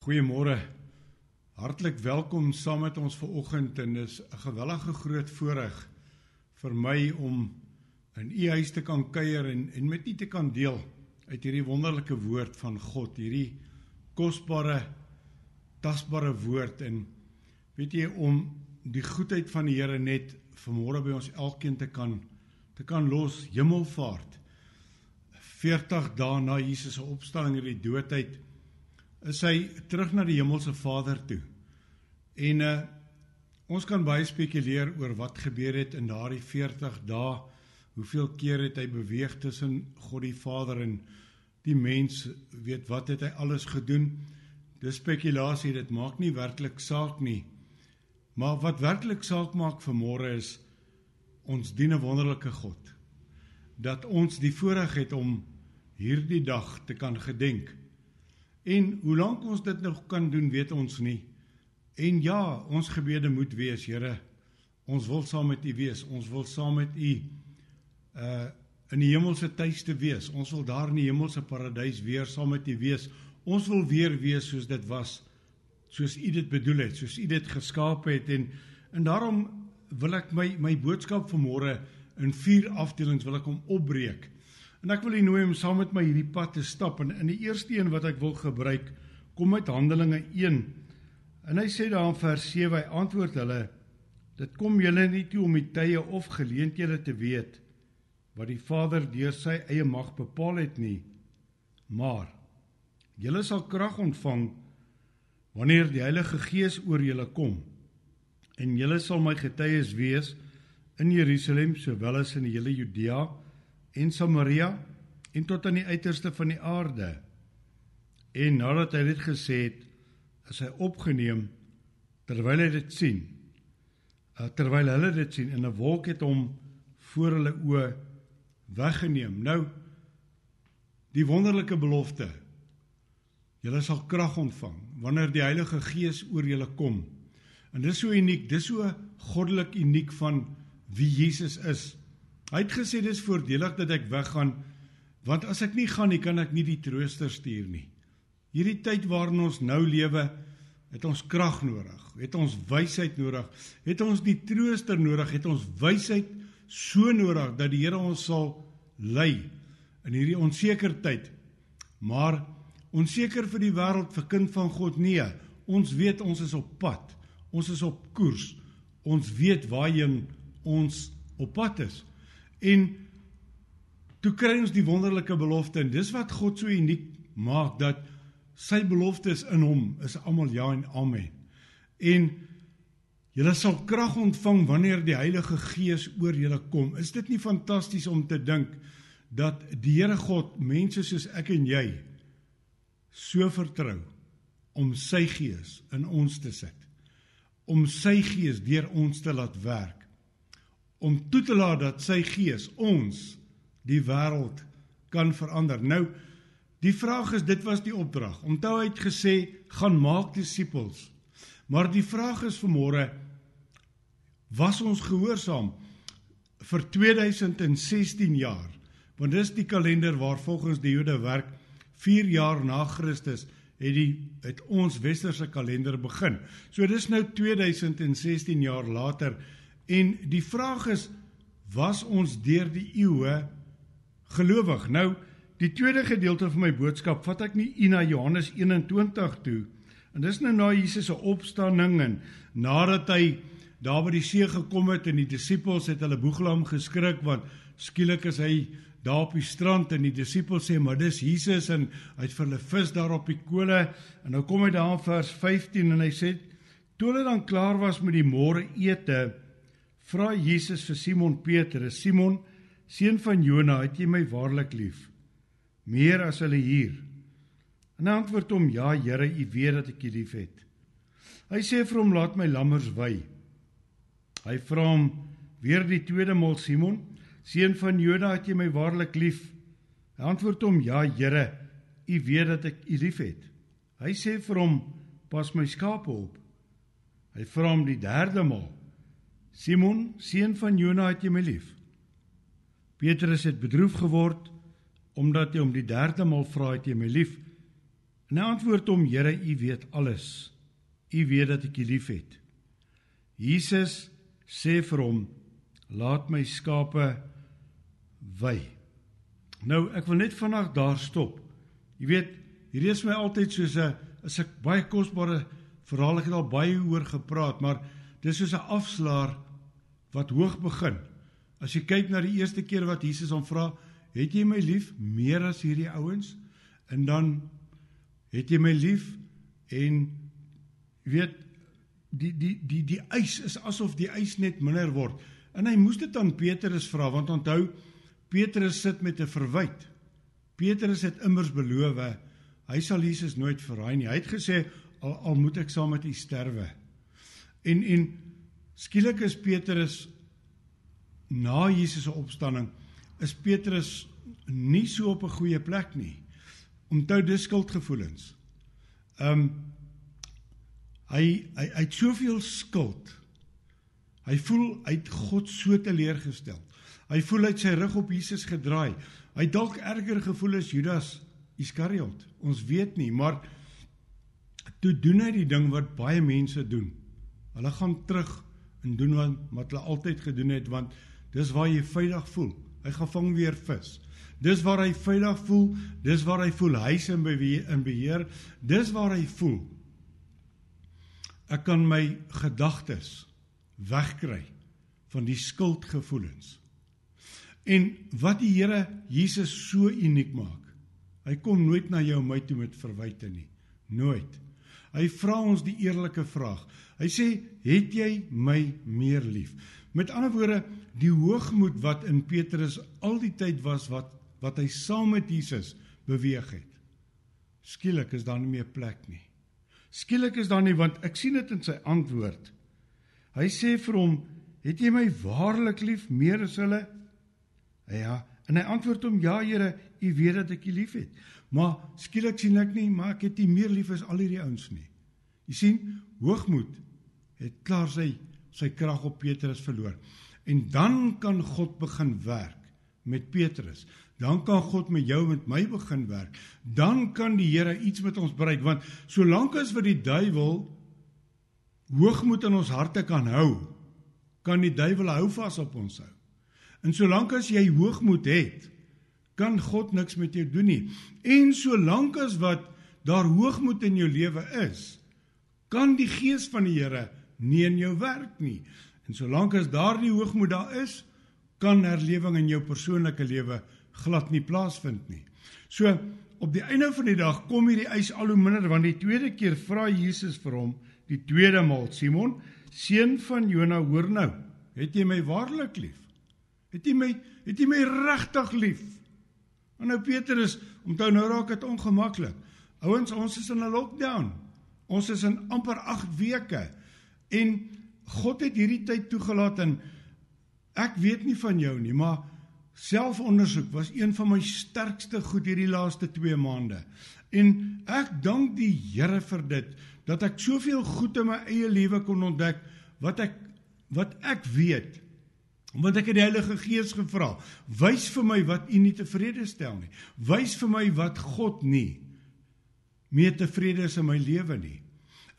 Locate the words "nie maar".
47.22-48.58, 100.80-102.30, 372.96-373.40, 432.76-433.16, 501.80-502.18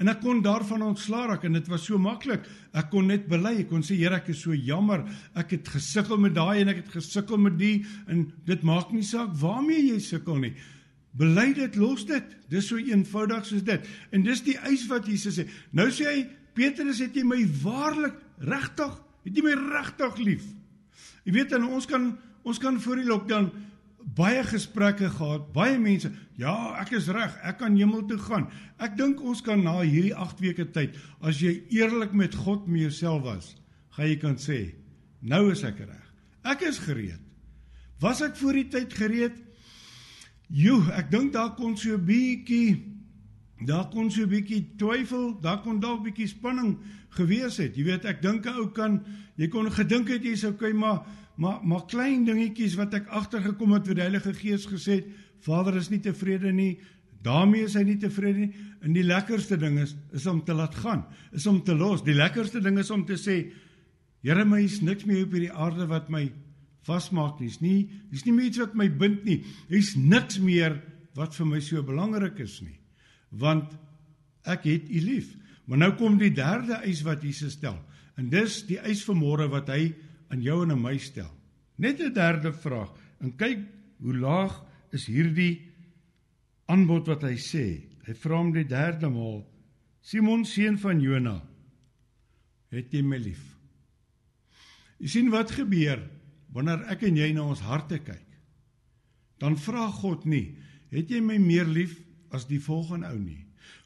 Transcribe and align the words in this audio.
En 0.01 0.09
ek 0.09 0.23
kon 0.23 0.41
daarvan 0.41 0.81
ontslaa 0.81 1.27
raak 1.29 1.43
en 1.45 1.55
dit 1.59 1.67
was 1.69 1.83
so 1.85 1.99
maklik. 2.01 2.47
Ek 2.73 2.89
kon 2.89 3.05
net 3.11 3.27
bely. 3.29 3.59
Ek 3.61 3.69
kon 3.69 3.83
sê 3.85 3.95
Here, 3.99 4.17
ek 4.17 4.31
is 4.33 4.41
so 4.41 4.55
jammer. 4.57 5.03
Ek 5.37 5.53
het 5.53 5.69
gesukkel 5.69 6.17
met 6.21 6.33
daai 6.35 6.63
en 6.63 6.73
ek 6.73 6.81
het 6.81 6.95
gesukkel 6.97 7.37
met 7.41 7.59
die 7.59 7.83
en 8.09 8.25
dit 8.47 8.65
maak 8.65 8.91
nie 8.95 9.05
saak 9.05 9.35
waarmee 9.39 9.91
jy 9.91 9.99
sukkel 10.01 10.41
nie. 10.41 10.55
Bely 11.17 11.51
dit, 11.53 11.77
los 11.77 12.07
dit. 12.09 12.33
Dis 12.49 12.71
so 12.71 12.81
eenvoudig 12.81 13.45
soos 13.45 13.63
dit. 13.67 13.87
En 14.15 14.25
dis 14.25 14.41
die 14.47 14.57
eis 14.65 14.87
wat 14.89 15.07
Jesus 15.11 15.37
sê. 15.37 15.45
Nou 15.75 15.89
sê 15.93 16.07
hy, 16.09 16.25
Petrus, 16.57 17.03
het 17.03 17.15
jy 17.15 17.23
my 17.27 17.43
waarlik 17.61 18.17
regtig, 18.41 18.97
het 19.25 19.35
jy 19.37 19.43
my 19.45 19.55
regtig 19.57 20.17
lief? 20.17 20.45
Jy 21.25 21.33
weet 21.33 21.49
dan 21.53 21.67
ons 21.69 21.85
kan 21.89 22.11
ons 22.41 22.57
kan 22.57 22.79
voor 22.81 22.97
die 22.97 23.05
lockdown 23.05 23.51
baie 24.17 24.41
gesprekke 24.43 25.11
gehad, 25.13 25.51
baie 25.53 25.77
mense, 25.79 26.09
ja, 26.39 26.53
ek 26.81 26.95
is 26.97 27.09
reg, 27.13 27.35
ek 27.45 27.59
kan 27.61 27.75
hemel 27.77 28.01
toe 28.09 28.17
gaan. 28.21 28.47
Ek 28.81 28.95
dink 28.97 29.21
ons 29.21 29.43
kan 29.45 29.61
na 29.61 29.77
hierdie 29.81 30.15
8 30.17 30.41
weke 30.41 30.65
tyd, 30.73 30.97
as 31.21 31.41
jy 31.43 31.59
eerlik 31.73 32.15
met 32.17 32.35
God 32.35 32.67
mee 32.67 32.87
jouself 32.87 33.21
was, 33.27 33.51
gaan 33.95 34.09
jy 34.09 34.17
kan 34.21 34.39
sê, 34.41 34.59
nou 35.21 35.51
is 35.53 35.63
ek 35.67 35.83
reg. 35.85 36.07
Ek 36.49 36.65
is 36.65 36.81
gereed. 36.81 37.21
Was 38.01 38.23
ek 38.25 38.33
voor 38.39 38.57
die 38.57 38.69
tyd 38.73 38.93
gereed? 38.97 39.37
Jo, 40.49 40.79
ek 40.97 41.11
dink 41.13 41.35
daar 41.35 41.53
kon 41.55 41.77
so 41.77 41.93
'n 41.93 42.05
bietjie 42.05 42.90
daar 43.65 43.89
kon 43.89 44.11
so 44.11 44.23
'n 44.23 44.29
bietjie 44.29 44.75
twyfel, 44.77 45.39
daar 45.41 45.61
kon 45.61 45.79
dalk 45.79 46.03
bietjie 46.03 46.27
spanning 46.27 46.77
gewees 47.09 47.57
het. 47.57 47.75
Jy 47.75 47.83
weet, 47.83 48.05
ek 48.05 48.21
dink 48.21 48.45
'n 48.45 48.55
ou 48.55 48.71
kan 48.71 49.01
jy 49.37 49.47
kon 49.47 49.71
gedink 49.71 50.07
het 50.09 50.23
jy 50.23 50.35
sou 50.35 50.53
kyk 50.53 50.75
maar 50.75 51.05
maar 51.37 51.59
maar 51.63 51.85
klein 51.87 52.25
dingetjies 52.25 52.75
wat 52.75 52.93
ek 52.93 53.07
agtergekom 53.07 53.73
het 53.73 53.87
wat 53.87 53.95
die 53.95 54.03
Heilige 54.03 54.33
Gees 54.33 54.65
gesê 54.65 54.91
het, 54.91 55.05
Vader 55.39 55.75
is 55.75 55.89
nie 55.89 55.99
tevrede 55.99 56.51
nie, 56.51 56.79
daarmee 57.23 57.63
is 57.63 57.73
hy 57.73 57.83
nie 57.83 57.97
tevrede 57.97 58.39
nie. 58.39 58.53
En 58.81 58.93
die 58.93 59.03
lekkerste 59.03 59.57
ding 59.57 59.79
is 59.79 59.95
is 60.13 60.27
om 60.27 60.43
te 60.43 60.53
laat 60.53 60.75
gaan, 60.75 61.05
is 61.31 61.47
om 61.47 61.63
te 61.63 61.73
los. 61.73 62.03
Die 62.03 62.13
lekkerste 62.13 62.61
ding 62.61 62.77
is 62.77 62.91
om 62.91 63.05
te 63.05 63.17
sê, 63.17 63.51
Here, 64.21 64.45
my 64.45 64.59
is 64.61 64.81
niks 64.85 65.05
meer 65.09 65.23
op 65.25 65.31
hierdie 65.33 65.51
aarde 65.51 65.87
wat 65.89 66.09
my 66.13 66.27
vasmaak 66.85 67.39
nie. 67.39 67.47
Dis 67.49 67.61
nie 67.61 67.89
dis 68.11 68.25
nie 68.27 68.33
meer 68.35 68.51
iets 68.51 68.61
wat 68.61 68.75
my 68.77 68.89
bind 68.89 69.25
nie. 69.25 69.39
Dis 69.69 69.95
niks 69.97 70.37
meer 70.39 70.77
wat 71.17 71.33
vir 71.33 71.49
my 71.49 71.61
so 71.65 71.81
belangrik 71.81 72.37
is 72.39 72.59
nie. 72.61 72.80
Want 73.31 73.73
ek 74.43 74.65
het 74.67 74.89
u 74.89 75.01
lief. 75.01 75.35
Maar 75.65 75.85
nou 75.85 75.91
kom 75.99 76.17
die 76.19 76.33
derde 76.35 76.81
eis 76.83 77.01
wat 77.07 77.23
Jesus 77.23 77.55
stel. 77.57 77.77
En 78.19 78.29
dis 78.29 78.61
die 78.67 78.79
eis 78.79 79.03
vir 79.07 79.17
môre 79.17 79.47
wat 79.51 79.69
hy 79.71 79.93
aan 80.31 80.43
jou 80.43 80.61
en 80.65 80.73
aan 80.75 80.83
my 80.83 80.97
stel. 80.97 81.31
Net 81.77 82.01
'n 82.01 82.13
derde 82.13 82.53
vraag. 82.53 82.91
En 83.19 83.35
kyk 83.35 83.59
hoe 83.99 84.17
laag 84.17 84.63
is 84.91 85.05
hierdie 85.05 85.61
aanbod 86.65 87.07
wat 87.07 87.23
hy 87.23 87.37
sê. 87.37 87.65
Hy 88.05 88.13
vra 88.13 88.37
hom 88.37 88.51
die 88.53 88.67
derde 88.67 89.09
maal: 89.09 89.45
Simon 90.01 90.45
seun 90.45 90.77
van 90.77 91.01
Jona, 91.01 91.41
het 92.71 92.93
jy 92.93 93.01
my 93.01 93.17
lief? 93.17 93.43
Jy 94.99 95.07
sien 95.07 95.29
wat 95.29 95.51
gebeur 95.51 96.01
wanneer 96.53 96.83
ek 96.91 97.03
en 97.03 97.17
jy 97.17 97.31
na 97.33 97.43
ons 97.43 97.63
harte 97.65 97.99
kyk. 97.99 98.27
Dan 99.39 99.57
vra 99.57 99.87
God 100.01 100.25
nie: 100.25 100.57
Het 100.91 101.09
jy 101.09 101.21
my 101.21 101.37
meer 101.37 101.65
lief 101.65 101.97
as 102.35 102.47
die 102.49 102.59
volgende 102.59 103.11
ou 103.11 103.19
nie? 103.19 103.45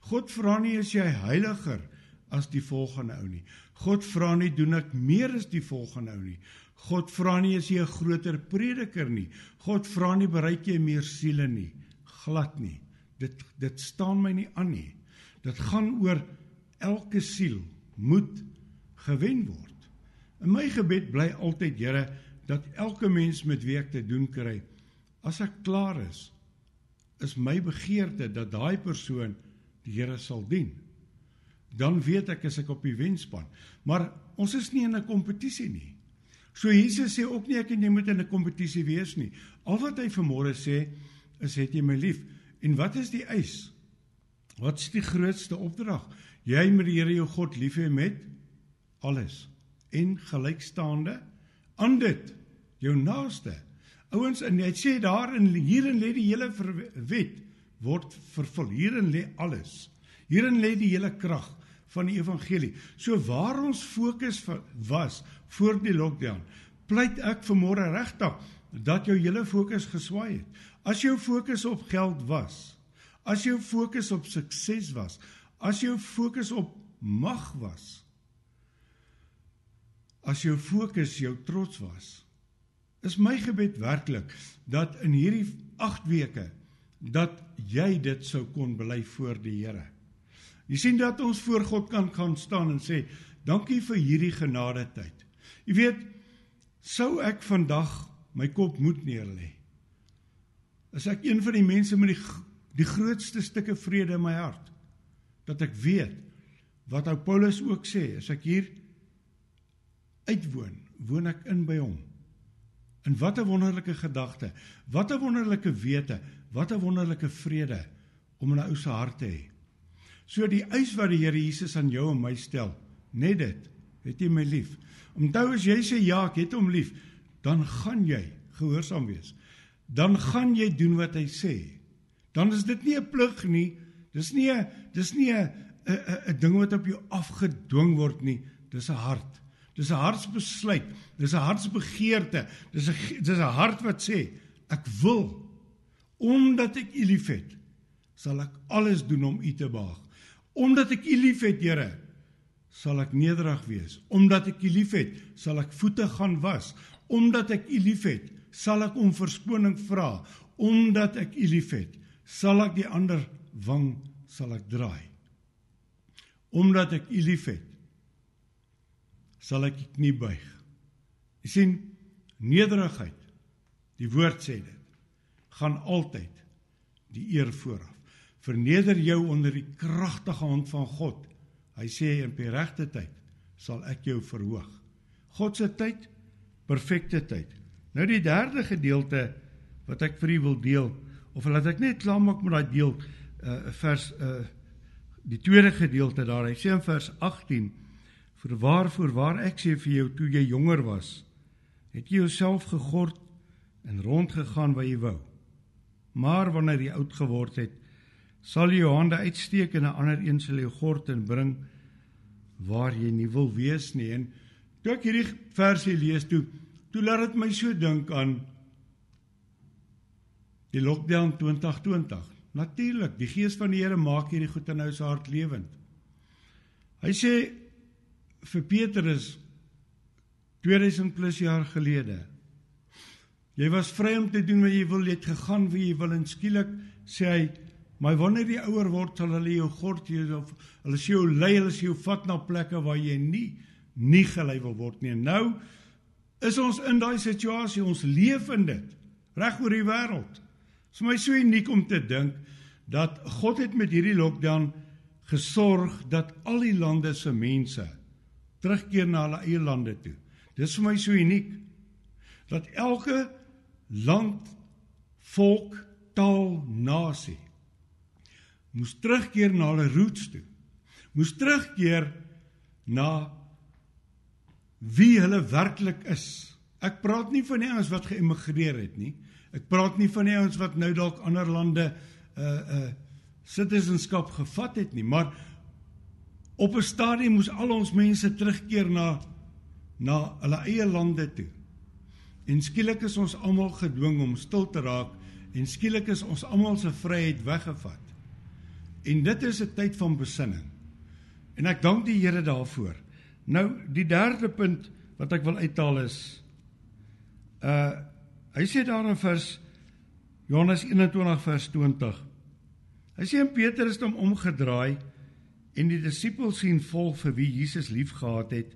God 0.10 0.32
vra 0.32 0.60
nie 0.62 0.76
is 0.80 0.94
jy 0.94 1.06
heiliger 1.26 1.82
as 2.36 2.48
die 2.52 2.64
volgende 2.64 3.18
ou 3.20 3.28
nie. 3.28 3.44
God 3.86 4.06
vra 4.08 4.36
nie 4.40 4.52
doen 4.56 4.78
ek 4.78 4.94
meer 4.94 5.34
as 5.38 5.48
die 5.52 5.64
volgende 5.64 6.14
ou 6.16 6.22
nie. 6.22 6.38
God 6.86 7.10
vra 7.12 7.40
nie 7.42 7.56
is 7.58 7.70
jy 7.72 7.82
'n 7.82 7.96
groter 7.98 8.38
prediker 8.38 9.10
nie. 9.10 9.30
God 9.66 9.88
vra 9.88 10.16
nie 10.16 10.28
bereik 10.28 10.68
jy 10.68 10.78
meer 10.80 11.02
siele 11.02 11.48
nie. 11.48 11.72
Glad 12.26 12.60
nie. 12.60 12.80
Dit 13.20 13.44
dit 13.60 13.80
staan 13.80 14.22
my 14.22 14.32
nie 14.34 14.50
aan 14.56 14.72
nie. 14.72 14.94
Dit 15.44 15.58
gaan 15.58 16.02
oor 16.02 16.22
elke 16.80 17.22
siel 17.22 17.62
moet 17.96 18.44
gewen 19.08 19.46
word. 19.48 19.90
In 20.42 20.52
my 20.52 20.70
gebed 20.70 21.12
bly 21.12 21.32
altyd 21.40 21.80
Here 21.80 22.10
dat 22.46 22.66
elke 22.76 23.10
mens 23.10 23.44
met 23.44 23.64
wie 23.64 23.78
ek 23.78 23.92
te 23.92 24.02
doen 24.06 24.28
kry 24.28 24.62
as 25.24 25.42
ek 25.42 25.64
klaar 25.64 25.98
is 26.02 26.32
is 27.26 27.36
my 27.36 27.58
begeerte 27.64 28.30
dat 28.32 28.54
daai 28.54 28.78
persoon 28.82 29.36
die 29.86 29.98
Here 29.98 30.18
sal 30.18 30.44
dien. 30.50 30.72
Dan 31.76 32.00
weet 32.02 32.30
ek 32.34 32.46
as 32.48 32.60
ek 32.62 32.72
op 32.74 32.86
die 32.86 32.96
wenspan. 32.98 33.46
Maar 33.84 34.08
ons 34.42 34.56
is 34.56 34.72
nie 34.74 34.86
in 34.86 34.96
'n 34.96 35.06
kompetisie 35.06 35.70
nie. 35.70 35.96
So 36.54 36.72
Jesus 36.72 37.18
sê 37.18 37.26
ook 37.28 37.48
nie 37.48 37.60
ek 37.60 37.72
en 37.72 37.84
jy 37.84 37.90
moet 37.90 38.08
in 38.08 38.22
'n 38.22 38.30
kompetisie 38.30 38.86
wees 38.86 39.16
nie. 39.18 39.32
Al 39.66 39.78
wat 39.80 39.98
hy 39.98 40.08
vanmôre 40.08 40.54
sê 40.56 40.88
is 41.42 41.56
het 41.56 41.74
jy 41.74 41.82
my 41.82 41.96
lief? 41.96 42.22
En 42.62 42.76
wat 42.76 42.96
is 42.96 43.10
die 43.10 43.26
eis? 43.26 43.72
Wat 44.58 44.80
is 44.80 44.90
die 44.90 45.02
grootste 45.02 45.58
opdrag? 45.58 46.08
Jy 46.46 46.72
moet 46.72 46.86
die 46.86 47.00
Here 47.00 47.14
jou 47.14 47.28
God 47.28 47.58
lief 47.58 47.76
hê 47.76 47.90
met 47.90 48.16
alles 49.02 49.50
en 49.92 50.18
gelykstaande 50.18 51.22
aan 51.76 52.00
dit 52.00 52.34
jou 52.80 52.96
naaste. 52.96 53.65
Ouens, 54.16 54.42
en 54.46 54.62
hy 54.64 54.72
sê 54.78 54.98
daar 55.04 55.36
in 55.36 55.52
hierin 55.54 56.00
lê 56.02 56.14
die 56.16 56.30
hele 56.30 56.50
wet 56.54 57.38
word 57.84 58.16
vervul. 58.34 58.72
Hierin 58.72 59.12
lê 59.14 59.26
alles. 59.42 59.90
Hierin 60.32 60.62
lê 60.64 60.74
die 60.80 60.94
hele 60.94 61.12
krag 61.20 61.48
van 61.94 62.10
die 62.10 62.20
evangelie. 62.20 62.74
So 62.98 63.18
waar 63.28 63.60
ons 63.64 63.84
fokus 63.84 64.42
was 64.90 65.22
voor 65.58 65.80
die 65.84 65.96
lockdown, 65.96 66.42
pleit 66.90 67.20
ek 67.24 67.46
vanmôre 67.48 67.88
regtig 67.94 68.36
dat 68.86 69.08
jou 69.08 69.16
hele 69.18 69.46
fokus 69.48 69.88
geswaai 69.92 70.40
het. 70.40 70.64
As 70.86 71.02
jou 71.02 71.16
fokus 71.18 71.66
op 71.66 71.86
geld 71.90 72.22
was, 72.30 72.76
as 73.26 73.46
jou 73.48 73.58
fokus 73.62 74.12
op 74.14 74.28
sukses 74.30 74.92
was, 74.94 75.18
as 75.58 75.82
jou 75.82 75.96
fokus 75.98 76.52
op 76.54 76.76
mag 77.00 77.48
was, 77.62 78.04
as 80.26 80.44
jou 80.46 80.58
fokus 80.58 81.18
jou 81.22 81.34
trots 81.48 81.80
was, 81.82 82.25
is 83.06 83.18
my 83.22 83.36
gebed 83.38 83.78
werklik 83.82 84.34
dat 84.66 84.96
in 85.06 85.14
hierdie 85.14 85.46
8 85.84 86.08
weke 86.10 86.50
dat 87.00 87.38
jy 87.70 88.00
dit 88.02 88.24
sou 88.26 88.46
kon 88.56 88.74
bely 88.78 89.04
voor 89.16 89.38
die 89.42 89.60
Here. 89.62 89.86
Jy 90.66 90.80
sien 90.82 90.98
dat 90.98 91.22
ons 91.22 91.42
voor 91.46 91.66
God 91.68 91.90
kan 91.92 92.10
gaan 92.14 92.36
staan 92.38 92.72
en 92.72 92.80
sê, 92.80 93.06
"Dankie 93.46 93.82
vir 93.82 93.98
hierdie 93.98 94.32
genade 94.32 94.88
tyd." 94.94 95.26
Jy 95.66 95.74
weet, 95.74 96.00
sou 96.82 97.22
ek 97.22 97.44
vandag 97.44 98.10
my 98.34 98.48
kop 98.48 98.80
moet 98.80 99.06
neerlê. 99.06 99.54
Is 100.94 101.08
ek 101.08 101.24
een 101.26 101.42
van 101.42 101.54
die 101.54 101.64
mense 101.64 101.98
met 101.98 102.10
die 102.10 102.22
die 102.76 102.86
grootste 102.86 103.42
stukke 103.42 103.76
vrede 103.76 104.14
in 104.14 104.22
my 104.22 104.34
hart 104.34 104.72
dat 105.48 105.62
ek 105.62 105.74
weet 105.80 106.16
wat 106.92 107.08
ou 107.08 107.16
Paulus 107.16 107.62
ook 107.62 107.86
sê, 107.86 108.18
as 108.18 108.30
ek 108.30 108.44
hier 108.44 108.68
uitwoon, 110.30 110.76
woon 111.08 111.28
ek 111.28 111.46
in 111.50 111.66
by 111.66 111.78
hom. 111.78 111.98
En 113.06 113.18
wat 113.18 113.38
'n 113.38 113.46
wonderlike 113.46 113.94
gedagte, 113.94 114.52
wat 114.90 115.12
'n 115.12 115.20
wonderlike 115.20 115.74
wete, 115.74 116.20
Wat 116.56 116.72
'n 116.72 116.80
wonderlike 116.80 117.30
vrede 117.30 117.86
om 118.38 118.52
in 118.52 118.58
'n 118.58 118.70
ou 118.70 118.76
se 118.76 118.90
hart 118.90 119.18
te 119.18 119.26
hê. 119.26 119.50
So 120.26 120.48
die 120.48 120.64
eis 120.64 120.96
wat 120.96 121.10
die 121.10 121.18
Here 121.18 121.46
Jesus 121.46 121.76
aan 121.76 121.90
jou 121.90 122.12
en 122.12 122.22
my 122.22 122.36
stel, 122.36 122.76
net 123.12 123.38
dit, 123.38 123.70
het 124.04 124.20
jy 124.20 124.30
my 124.30 124.44
lief. 124.44 124.78
Onthou 125.14 125.54
as 125.54 125.64
jy 125.64 125.82
sê 125.84 126.00
ja, 126.00 126.26
ek 126.26 126.36
het 126.36 126.54
hom 126.54 126.70
lief, 126.70 126.94
dan 127.42 127.66
gaan 127.66 128.06
jy 128.08 128.32
gehoorsaam 128.52 129.06
wees. 129.06 129.36
Dan 129.86 130.18
gaan 130.18 130.56
jy 130.56 130.76
doen 130.76 130.96
wat 130.96 131.14
hy 131.14 131.26
sê. 131.28 131.80
Dan 132.32 132.54
is 132.54 132.64
dit 132.64 132.84
nie 132.84 132.98
'n 132.98 133.10
plig 133.10 133.44
nie. 133.44 133.78
Dis 134.14 134.32
nie 134.34 134.52
'n 134.52 134.68
dis 134.94 135.14
nie 135.14 135.32
'n 135.32 135.52
'n 135.88 136.00
'n 136.28 136.40
ding 136.40 136.56
wat 136.56 136.74
op 136.74 136.86
jou 136.86 137.02
afgedwing 137.10 137.96
word 137.96 138.22
nie. 138.22 138.46
Dis 138.70 138.90
'n 138.90 138.94
hart. 138.96 139.42
Dis 139.76 139.92
'n 139.92 140.00
hartsbesluit. 140.00 140.84
Dis 141.18 141.34
'n 141.34 141.44
hartsbegeerte. 141.44 142.48
Dis 142.72 142.88
'n 142.90 143.24
dis 143.24 143.38
'n 143.38 143.54
hart 143.60 143.82
wat 143.82 144.02
sê 144.02 144.32
ek 144.70 144.86
wil 145.02 145.46
Omdat 146.18 146.80
ek 146.80 146.96
U 146.96 147.04
liefhet, 147.10 147.56
sal 148.16 148.40
ek 148.44 148.54
alles 148.72 149.04
doen 149.08 149.24
om 149.28 149.38
U 149.44 149.52
te 149.58 149.68
behaag. 149.70 150.00
Omdat 150.56 150.96
ek 150.96 151.04
U 151.06 151.18
liefhet, 151.20 151.60
Here, 151.64 151.92
sal 152.72 153.02
ek 153.04 153.14
nederig 153.16 153.66
wees. 153.68 154.00
Omdat 154.08 154.48
ek 154.54 154.64
U 154.64 154.72
liefhet, 154.72 155.16
sal 155.36 155.60
ek 155.60 155.74
voete 155.76 156.08
gaan 156.16 156.40
was. 156.44 156.74
Omdat 157.12 157.52
ek 157.52 157.68
U 157.68 157.80
liefhet, 157.84 158.32
sal 158.56 158.86
ek 158.88 158.96
om 158.96 159.12
verskoning 159.16 159.76
vra. 159.90 160.24
Omdat 160.56 161.20
ek 161.20 161.36
U 161.36 161.48
liefhet, 161.52 162.00
sal 162.24 162.64
ek 162.64 162.78
die 162.80 162.88
ander 162.88 163.22
wang 163.68 163.98
sal 164.32 164.56
ek 164.56 164.66
draai. 164.72 165.04
Omdat 166.56 166.96
ek 167.02 167.12
U 167.12 167.22
liefhet, 167.28 167.62
sal 169.46 169.68
ek 169.68 169.78
nie 170.02 170.14
buig. 170.18 170.42
Jy 171.46 171.52
sien 171.52 171.76
nederigheid. 172.42 173.18
Die 174.02 174.10
woord 174.12 174.42
sê 174.44 174.58
dit 174.60 174.82
gaan 175.60 175.78
altyd 175.88 176.42
die 177.16 177.28
eer 177.38 177.52
vooraf. 177.54 177.92
Verneder 178.44 178.98
jou 179.00 179.22
onder 179.32 179.54
die 179.56 179.66
kragtige 179.80 180.44
hand 180.44 180.68
van 180.70 180.86
God. 180.98 181.22
Hy 181.80 181.88
sê 181.92 182.18
in 182.24 182.34
die 182.38 182.52
regte 182.52 182.90
tyd 182.92 183.14
sal 183.58 183.80
ek 183.90 184.04
jou 184.10 184.20
verhoog. 184.26 184.68
God 185.40 185.58
se 185.58 185.70
tyd, 185.80 186.10
perfekte 186.68 187.22
tyd. 187.28 187.50
Nou 187.96 188.06
die 188.10 188.22
derde 188.24 188.66
gedeelte 188.68 189.30
wat 189.88 190.04
ek 190.04 190.20
vir 190.20 190.36
u 190.36 190.40
wil 190.50 190.60
deel 190.62 190.92
of 191.36 191.48
laat 191.48 191.68
ek 191.72 191.82
net 191.84 192.04
klaar 192.04 192.22
maak 192.24 192.44
met 192.44 192.56
daai 192.56 192.72
deel 192.74 192.94
uh 193.46 193.72
vers 193.80 194.12
uh 194.20 194.44
die 195.26 195.40
tweede 195.42 195.72
gedeelte 195.74 196.22
daar. 196.28 196.46
Hy 196.46 196.54
sê 196.54 196.70
in 196.70 196.84
vers 196.86 197.08
18: 197.24 197.72
"Vir 198.44 198.58
waarvoor 198.58 199.12
waar 199.12 199.40
ek 199.44 199.60
sê 199.60 199.76
vir 199.76 199.94
jou 199.94 200.10
toe 200.10 200.30
jy 200.30 200.48
jonger 200.48 200.84
was, 200.84 201.24
het 201.94 202.10
jy 202.12 202.18
jouself 202.18 202.66
gegord 202.66 203.16
en 203.86 204.02
rondgegaan 204.02 204.74
waar 204.74 204.86
jy 204.86 204.98
wou." 204.98 205.20
Maar 206.14 206.52
wanneer 206.52 206.82
jy 206.82 206.92
oud 206.92 207.14
geword 207.14 207.56
het, 207.56 207.72
sal 208.42 208.72
jy 208.72 208.84
jou 208.84 208.94
hande 208.96 209.18
uitsteek 209.18 209.74
en 209.76 209.84
'n 209.84 209.96
ander 209.96 210.20
een 210.20 210.40
sal 210.40 210.56
jou 210.56 210.70
gord 210.70 211.10
en 211.10 211.26
bring 211.26 211.56
waar 212.58 212.94
jy 212.94 213.12
nie 213.12 213.28
wil 213.28 213.52
wees 213.52 213.94
nie. 213.96 214.12
En 214.12 214.32
toe 214.84 214.94
ek 214.94 215.04
hierdie 215.04 215.28
versie 215.58 215.98
lees 215.98 216.28
toe, 216.30 216.46
toe 216.92 217.02
laat 217.02 217.28
dit 217.28 217.36
my 217.36 217.50
so 217.52 217.74
dink 217.74 218.12
aan 218.12 218.40
die 220.72 220.84
lockdown 220.84 221.38
2020. 221.38 222.24
Natuurlik, 222.56 223.18
die 223.18 223.28
gees 223.28 223.56
van 223.60 223.72
die 223.72 223.82
Here 223.84 223.98
maak 223.98 224.32
hierdie 224.32 224.52
goed 224.52 224.70
in 224.70 224.82
ons 224.82 225.00
hart 225.00 225.28
lewend. 225.28 225.72
Hy 227.02 227.12
sê 227.12 227.34
vir 228.46 228.64
Petrus 228.70 229.36
2000 230.66 231.14
plus 231.16 231.42
jaar 231.42 231.66
gelede 231.74 232.22
Jy 233.56 233.70
was 233.72 233.92
vry 233.96 234.18
om 234.20 234.28
te 234.32 234.42
doen 234.44 234.66
wat 234.66 234.74
jy 234.76 234.84
wil, 234.90 235.06
jy 235.08 235.14
het 235.16 235.30
gegaan 235.30 235.70
wie 235.72 235.86
jy 235.88 235.96
wil 236.00 236.12
en 236.12 236.26
skielik 236.28 236.72
sê 237.08 237.26
hy, 237.30 237.50
"Maar 238.00 238.18
wanneer 238.18 238.50
jy 238.50 238.62
ouer 238.68 238.90
word, 238.92 239.18
sal 239.18 239.32
hulle 239.32 239.56
jou 239.56 239.70
gord 239.70 240.10
jy 240.10 240.30
of 240.32 240.54
hulle 240.84 240.98
sê 240.98 241.14
jou 241.14 241.26
lei, 241.26 241.56
hulle 241.56 241.72
sê 241.72 241.84
jou 241.84 241.96
vat 241.96 242.28
na 242.28 242.38
plekke 242.38 242.84
waar 242.84 242.98
jy 242.98 243.18
nie 243.18 243.58
nie 243.96 244.26
gelei 244.26 244.60
wil 244.60 244.74
word 244.74 245.02
nie." 245.02 245.16
Nou 245.16 245.54
is 246.42 246.58
ons 246.58 246.80
in 246.80 247.00
daai 247.00 247.18
situasie, 247.18 247.84
ons 247.84 248.04
leef 248.04 248.50
in 248.50 248.66
dit 248.66 248.84
reg 249.38 249.62
oor 249.62 249.70
die 249.70 249.84
wêreld. 249.84 250.34
Dit 250.34 250.94
is 250.94 251.02
my 251.02 251.16
so 251.16 251.32
uniek 251.32 251.70
om 251.70 251.86
te 251.88 252.00
dink 252.00 252.36
dat 252.90 253.20
God 253.24 253.58
het 253.58 253.74
met 253.74 253.90
hierdie 253.90 254.16
lockdown 254.16 254.74
gesorg 255.24 256.10
dat 256.10 256.34
al 256.44 256.60
die 256.60 256.78
lande 256.78 257.14
se 257.14 257.32
mense 257.32 257.88
terugkeer 258.66 259.08
na 259.08 259.28
hulle 259.28 259.44
eie 259.46 259.62
lande 259.62 259.94
toe. 260.02 260.16
Dis 260.58 260.74
vir 260.80 260.88
my 260.90 260.98
so 260.98 261.14
uniek 261.14 261.54
dat 262.50 262.68
elke 262.74 263.28
land, 264.06 264.50
volk, 265.36 265.78
taal, 266.18 266.64
nasie 266.66 267.38
moes 268.76 268.96
terugkeer 269.00 269.54
na 269.56 269.72
hulle 269.72 269.88
roots 269.94 270.28
toe. 270.34 270.44
Moes 271.16 271.32
terugkeer 271.40 272.10
na 272.86 273.30
wie 274.96 275.16
hulle 275.22 275.40
werklik 275.50 276.04
is. 276.12 276.26
Ek 276.84 277.00
praat 277.04 277.32
nie 277.34 277.44
van 277.48 277.64
die 277.64 277.72
ouens 277.72 277.90
wat 277.94 278.10
geëmigreer 278.12 278.82
het 278.84 279.00
nie. 279.00 279.14
Ek 279.56 279.70
praat 279.72 279.98
nie 279.98 280.10
van 280.12 280.28
die 280.28 280.36
ouens 280.36 280.60
wat 280.60 280.76
nou 280.80 280.92
dalk 280.98 281.24
ander 281.26 281.50
lande 281.50 281.90
uh 282.36 282.46
uh 282.46 282.86
citizenskap 283.46 284.32
gevat 284.34 284.80
het 284.80 284.94
nie, 284.98 285.04
maar 285.06 285.28
op 286.56 286.76
'n 286.76 286.82
stadium 286.82 287.34
moes 287.34 287.50
al 287.50 287.70
ons 287.70 287.92
mense 287.92 288.36
terugkeer 288.36 288.90
na 288.90 289.20
na 289.98 290.38
hulle 290.42 290.60
eie 290.68 290.86
lande 290.86 291.34
toe. 291.34 291.48
En 292.46 292.62
skielik 292.62 293.02
is 293.02 293.18
ons 293.18 293.36
almal 293.36 293.70
gedwing 293.70 294.22
om 294.22 294.36
stil 294.36 294.70
te 294.70 294.82
raak 294.82 295.14
en 295.54 295.68
skielik 295.68 296.08
is 296.08 296.24
ons 296.24 296.44
almal 296.44 296.78
se 296.78 296.92
vryheid 296.92 297.44
weggevat. 297.44 298.02
En 299.04 299.24
dit 299.24 299.44
is 299.44 299.62
'n 299.62 299.74
tyd 299.76 299.96
van 299.96 300.18
besinning. 300.18 300.64
En 301.56 301.66
ek 301.66 301.82
dank 301.82 302.06
die 302.06 302.20
Here 302.20 302.42
daarvoor. 302.42 302.96
Nou 303.46 303.72
die 303.88 304.06
derde 304.06 304.50
punt 304.50 304.90
wat 305.18 305.34
ek 305.34 305.44
wil 305.44 305.58
uithaal 305.58 306.00
is 306.00 306.44
uh 307.64 307.92
hy 308.56 308.64
sê 308.64 308.86
daar 308.86 309.06
in 309.06 309.18
vers 309.18 309.60
Johannes 310.48 310.84
21 310.84 311.42
vers 311.42 311.68
20. 311.68 312.24
Hy 313.18 313.26
sê 313.26 313.40
en 313.40 313.52
Petrus 313.52 313.98
het 313.98 314.02
hom 314.06 314.16
omgedraai 314.16 314.98
en 315.76 315.92
die 315.92 316.00
disippels 316.02 316.62
sien 316.64 316.80
volg 316.84 317.18
vir 317.20 317.36
wie 317.36 317.48
Jesus 317.52 317.92
liefgehad 317.92 318.54
het, 318.56 318.76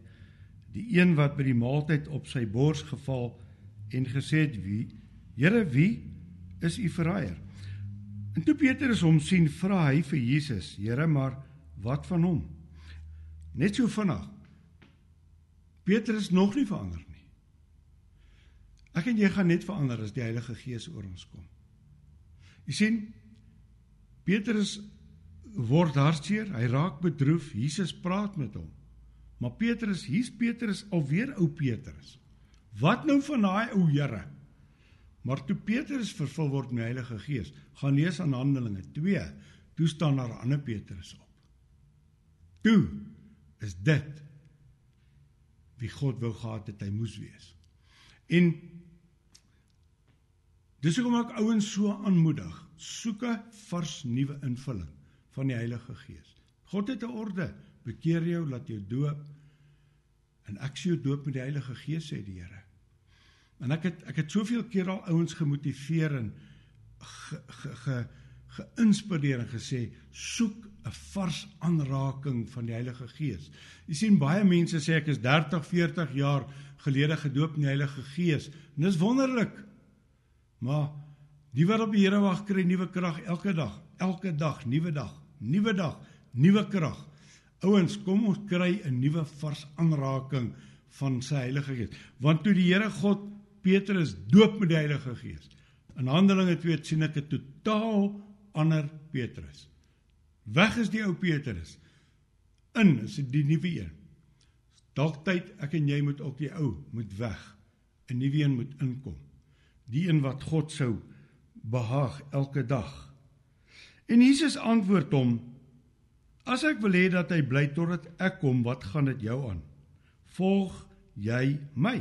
die 0.75 0.85
een 0.97 1.15
wat 1.17 1.37
by 1.37 1.45
die 1.47 1.57
maaltyd 1.57 2.09
op 2.13 2.27
sy 2.29 2.43
bors 2.45 2.83
geval 2.89 3.31
en 3.95 4.09
gesê 4.09 4.45
het 4.47 4.57
wie 4.63 4.87
Here 5.39 5.63
wie 5.71 6.03
is 6.59 6.75
u 6.77 6.89
verraaier? 6.91 7.37
En 8.35 8.43
toe 8.43 8.55
Petrus 8.59 8.99
hom 9.07 9.21
sien 9.23 9.47
vra 9.47 9.85
hy 9.87 10.01
vir 10.03 10.19
Jesus 10.19 10.73
Here 10.75 11.07
maar 11.07 11.37
wat 11.79 12.07
van 12.09 12.25
hom? 12.27 12.41
Net 13.55 13.79
so 13.79 13.87
vinnig. 13.87 14.25
Petrus 15.87 16.29
nog 16.29 16.55
nie 16.55 16.67
verander 16.67 16.99
nie. 16.99 17.23
Ek 18.99 19.07
en 19.07 19.17
jy 19.17 19.29
gaan 19.31 19.49
net 19.49 19.63
verander 19.65 20.03
as 20.03 20.11
die 20.13 20.25
Heilige 20.25 20.53
Gees 20.59 20.89
oor 20.91 21.05
ons 21.07 21.23
kom. 21.31 21.45
Jy 22.67 22.75
sien 22.75 22.99
Petrus 24.27 24.75
word 25.55 25.95
hartseer 25.95 26.51
hy 26.55 26.65
raak 26.67 27.01
bedroef 27.01 27.53
Jesus 27.53 27.93
praat 27.93 28.37
met 28.37 28.53
hom 28.53 28.69
maar 29.39 29.55
Petrus 29.57 30.05
hier's 30.05 30.29
Petrus 30.29 30.85
alweer 30.91 31.33
ou 31.37 31.47
Petrus 31.47 32.19
Wat 32.77 33.05
nou 33.07 33.19
van 33.25 33.43
daai 33.43 33.71
ou 33.75 33.87
Here? 33.89 34.23
Maar 35.27 35.41
toe 35.45 35.55
Petrus 35.55 36.11
vervul 36.15 36.49
word 36.53 36.71
met 36.71 36.83
die 36.83 36.87
Heilige 36.87 37.19
Gees, 37.25 37.51
gaan 37.81 37.97
lees 37.97 38.19
aan 38.23 38.35
Handelinge 38.37 38.85
2, 38.95 39.25
toe 39.75 39.87
staan 39.87 40.15
daar 40.15 40.29
'n 40.29 40.41
ander 40.45 40.59
Petrus 40.59 41.13
op. 41.19 41.27
Toe 42.61 42.87
is 43.59 43.75
dit 43.75 44.23
wie 45.79 45.89
God 45.89 46.19
wou 46.19 46.33
gehad 46.33 46.67
het 46.67 46.81
hy 46.81 46.89
moes 46.89 47.17
wees. 47.17 47.55
En 48.27 48.53
dis 50.79 50.95
hoekom 50.95 51.19
ek 51.19 51.37
ouens 51.39 51.71
so 51.71 51.91
aanmoedig, 51.91 52.67
soek 52.75 53.23
'n 53.23 53.43
vars 53.51 54.03
nuwe 54.03 54.39
invulling 54.41 54.98
van 55.39 55.47
die 55.47 55.57
Heilige 55.57 55.95
Gees. 56.03 56.35
God 56.69 56.91
het 56.91 57.03
'n 57.03 57.15
orde, 57.15 57.53
bekeer 57.87 58.23
jou, 58.27 58.43
laat 58.49 58.67
jou 58.67 58.79
doop 58.87 59.23
en 60.49 60.57
ek 60.65 60.77
sê 60.77 60.91
jou 60.91 60.99
doop 61.01 61.25
met 61.25 61.37
die 61.37 61.45
Heilige 61.45 61.75
Gees 61.75 62.11
sê 62.11 62.19
die 62.25 62.39
Here. 62.41 62.63
En 63.59 63.71
ek 63.75 63.83
het 63.89 64.03
ek 64.09 64.23
het 64.23 64.31
soveel 64.31 64.65
keer 64.71 64.89
al 64.89 65.03
ouens 65.11 65.35
gemotiveer 65.37 66.15
en 66.17 66.33
geïnspireer 68.49 69.39
ge, 69.39 69.45
ge, 69.45 69.45
ge 69.45 69.45
en 69.45 69.53
gesê 69.53 69.81
soek 70.11 70.65
'n 70.85 70.91
vars 71.13 71.47
aanraking 71.59 72.49
van 72.49 72.65
die 72.65 72.73
Heilige 72.73 73.07
Gees. 73.07 73.49
Jy 73.87 73.93
sien 73.93 74.17
baie 74.17 74.43
mense 74.43 74.77
sê 74.77 74.97
ek 74.97 75.07
is 75.07 75.19
30, 75.19 75.65
40 75.65 76.13
jaar 76.15 76.47
gelede 76.77 77.17
gedoop 77.17 77.55
in 77.55 77.61
die 77.61 77.73
Heilige 77.73 78.01
Gees. 78.15 78.49
En 78.77 78.83
dis 78.83 78.97
wonderlik. 78.97 79.53
Maar 80.59 80.89
die 81.51 81.65
wat 81.67 81.79
op 81.79 81.91
die 81.91 82.05
Here 82.05 82.19
wag 82.19 82.45
kry 82.45 82.63
nuwe 82.63 82.89
krag 82.89 83.21
elke 83.21 83.53
dag, 83.53 83.81
elke 83.97 84.35
dag, 84.35 84.65
nuwe 84.65 84.91
dag, 84.91 85.13
nuwe 85.39 85.73
dag, 85.73 85.97
nuwe 86.31 86.65
krag. 86.69 86.99
Ouens, 87.65 87.97
kom 88.03 88.27
ons 88.27 88.39
kry 88.47 88.81
'n 88.85 88.99
nuwe 88.99 89.25
vars 89.25 89.65
aanraking 89.75 90.53
van 90.99 91.21
sy 91.21 91.35
Heilige 91.35 91.75
Gees. 91.75 91.97
Want 92.19 92.43
toe 92.43 92.53
die 92.53 92.73
Here 92.73 92.89
God 92.89 93.19
Petrus 93.61 94.15
doop 94.27 94.59
met 94.59 94.69
die 94.69 94.77
Heilige 94.77 95.15
Gees. 95.15 95.49
In 95.97 96.07
Handelinge 96.07 96.57
2 96.57 96.79
sien 96.83 97.03
ek 97.03 97.17
'n 97.17 97.27
totaal 97.27 98.21
ander 98.53 98.89
Petrus. 99.11 99.67
Weg 100.43 100.77
is 100.77 100.89
die 100.89 101.03
ou 101.03 101.13
Petrus. 101.13 101.77
In 102.75 102.99
is 102.99 103.15
die 103.15 103.43
nuwe 103.43 103.67
een. 103.67 103.91
Dalk 104.93 105.25
tyd 105.25 105.53
ek 105.59 105.73
en 105.73 105.87
jy 105.87 106.01
moet 106.01 106.21
ook 106.21 106.37
die 106.37 106.51
ou 106.53 106.85
moet 106.91 107.17
weg. 107.17 107.55
'n 108.09 108.17
Nuwe 108.17 108.43
een 108.43 108.55
moet 108.55 108.73
inkom. 108.81 109.17
Die 109.85 110.07
een 110.09 110.21
wat 110.21 110.43
God 110.43 110.71
sou 110.71 111.01
behaag 111.53 112.21
elke 112.31 112.65
dag. 112.65 113.08
En 114.09 114.21
Jesus 114.25 114.57
antwoord 114.57 115.13
hom: 115.13 115.37
As 116.49 116.65
ek 116.65 116.81
wil 116.81 116.95
hê 116.97 117.09
dat 117.13 117.29
hy 117.33 117.43
bly 117.45 117.67
totdat 117.75 118.07
ek 118.17 118.39
kom, 118.41 118.63
wat 118.65 118.87
gaan 118.91 119.09
dit 119.11 119.27
jou 119.29 119.37
aan? 119.51 119.61
Volg 120.33 120.73
jy 121.19 121.59
my? 121.77 121.99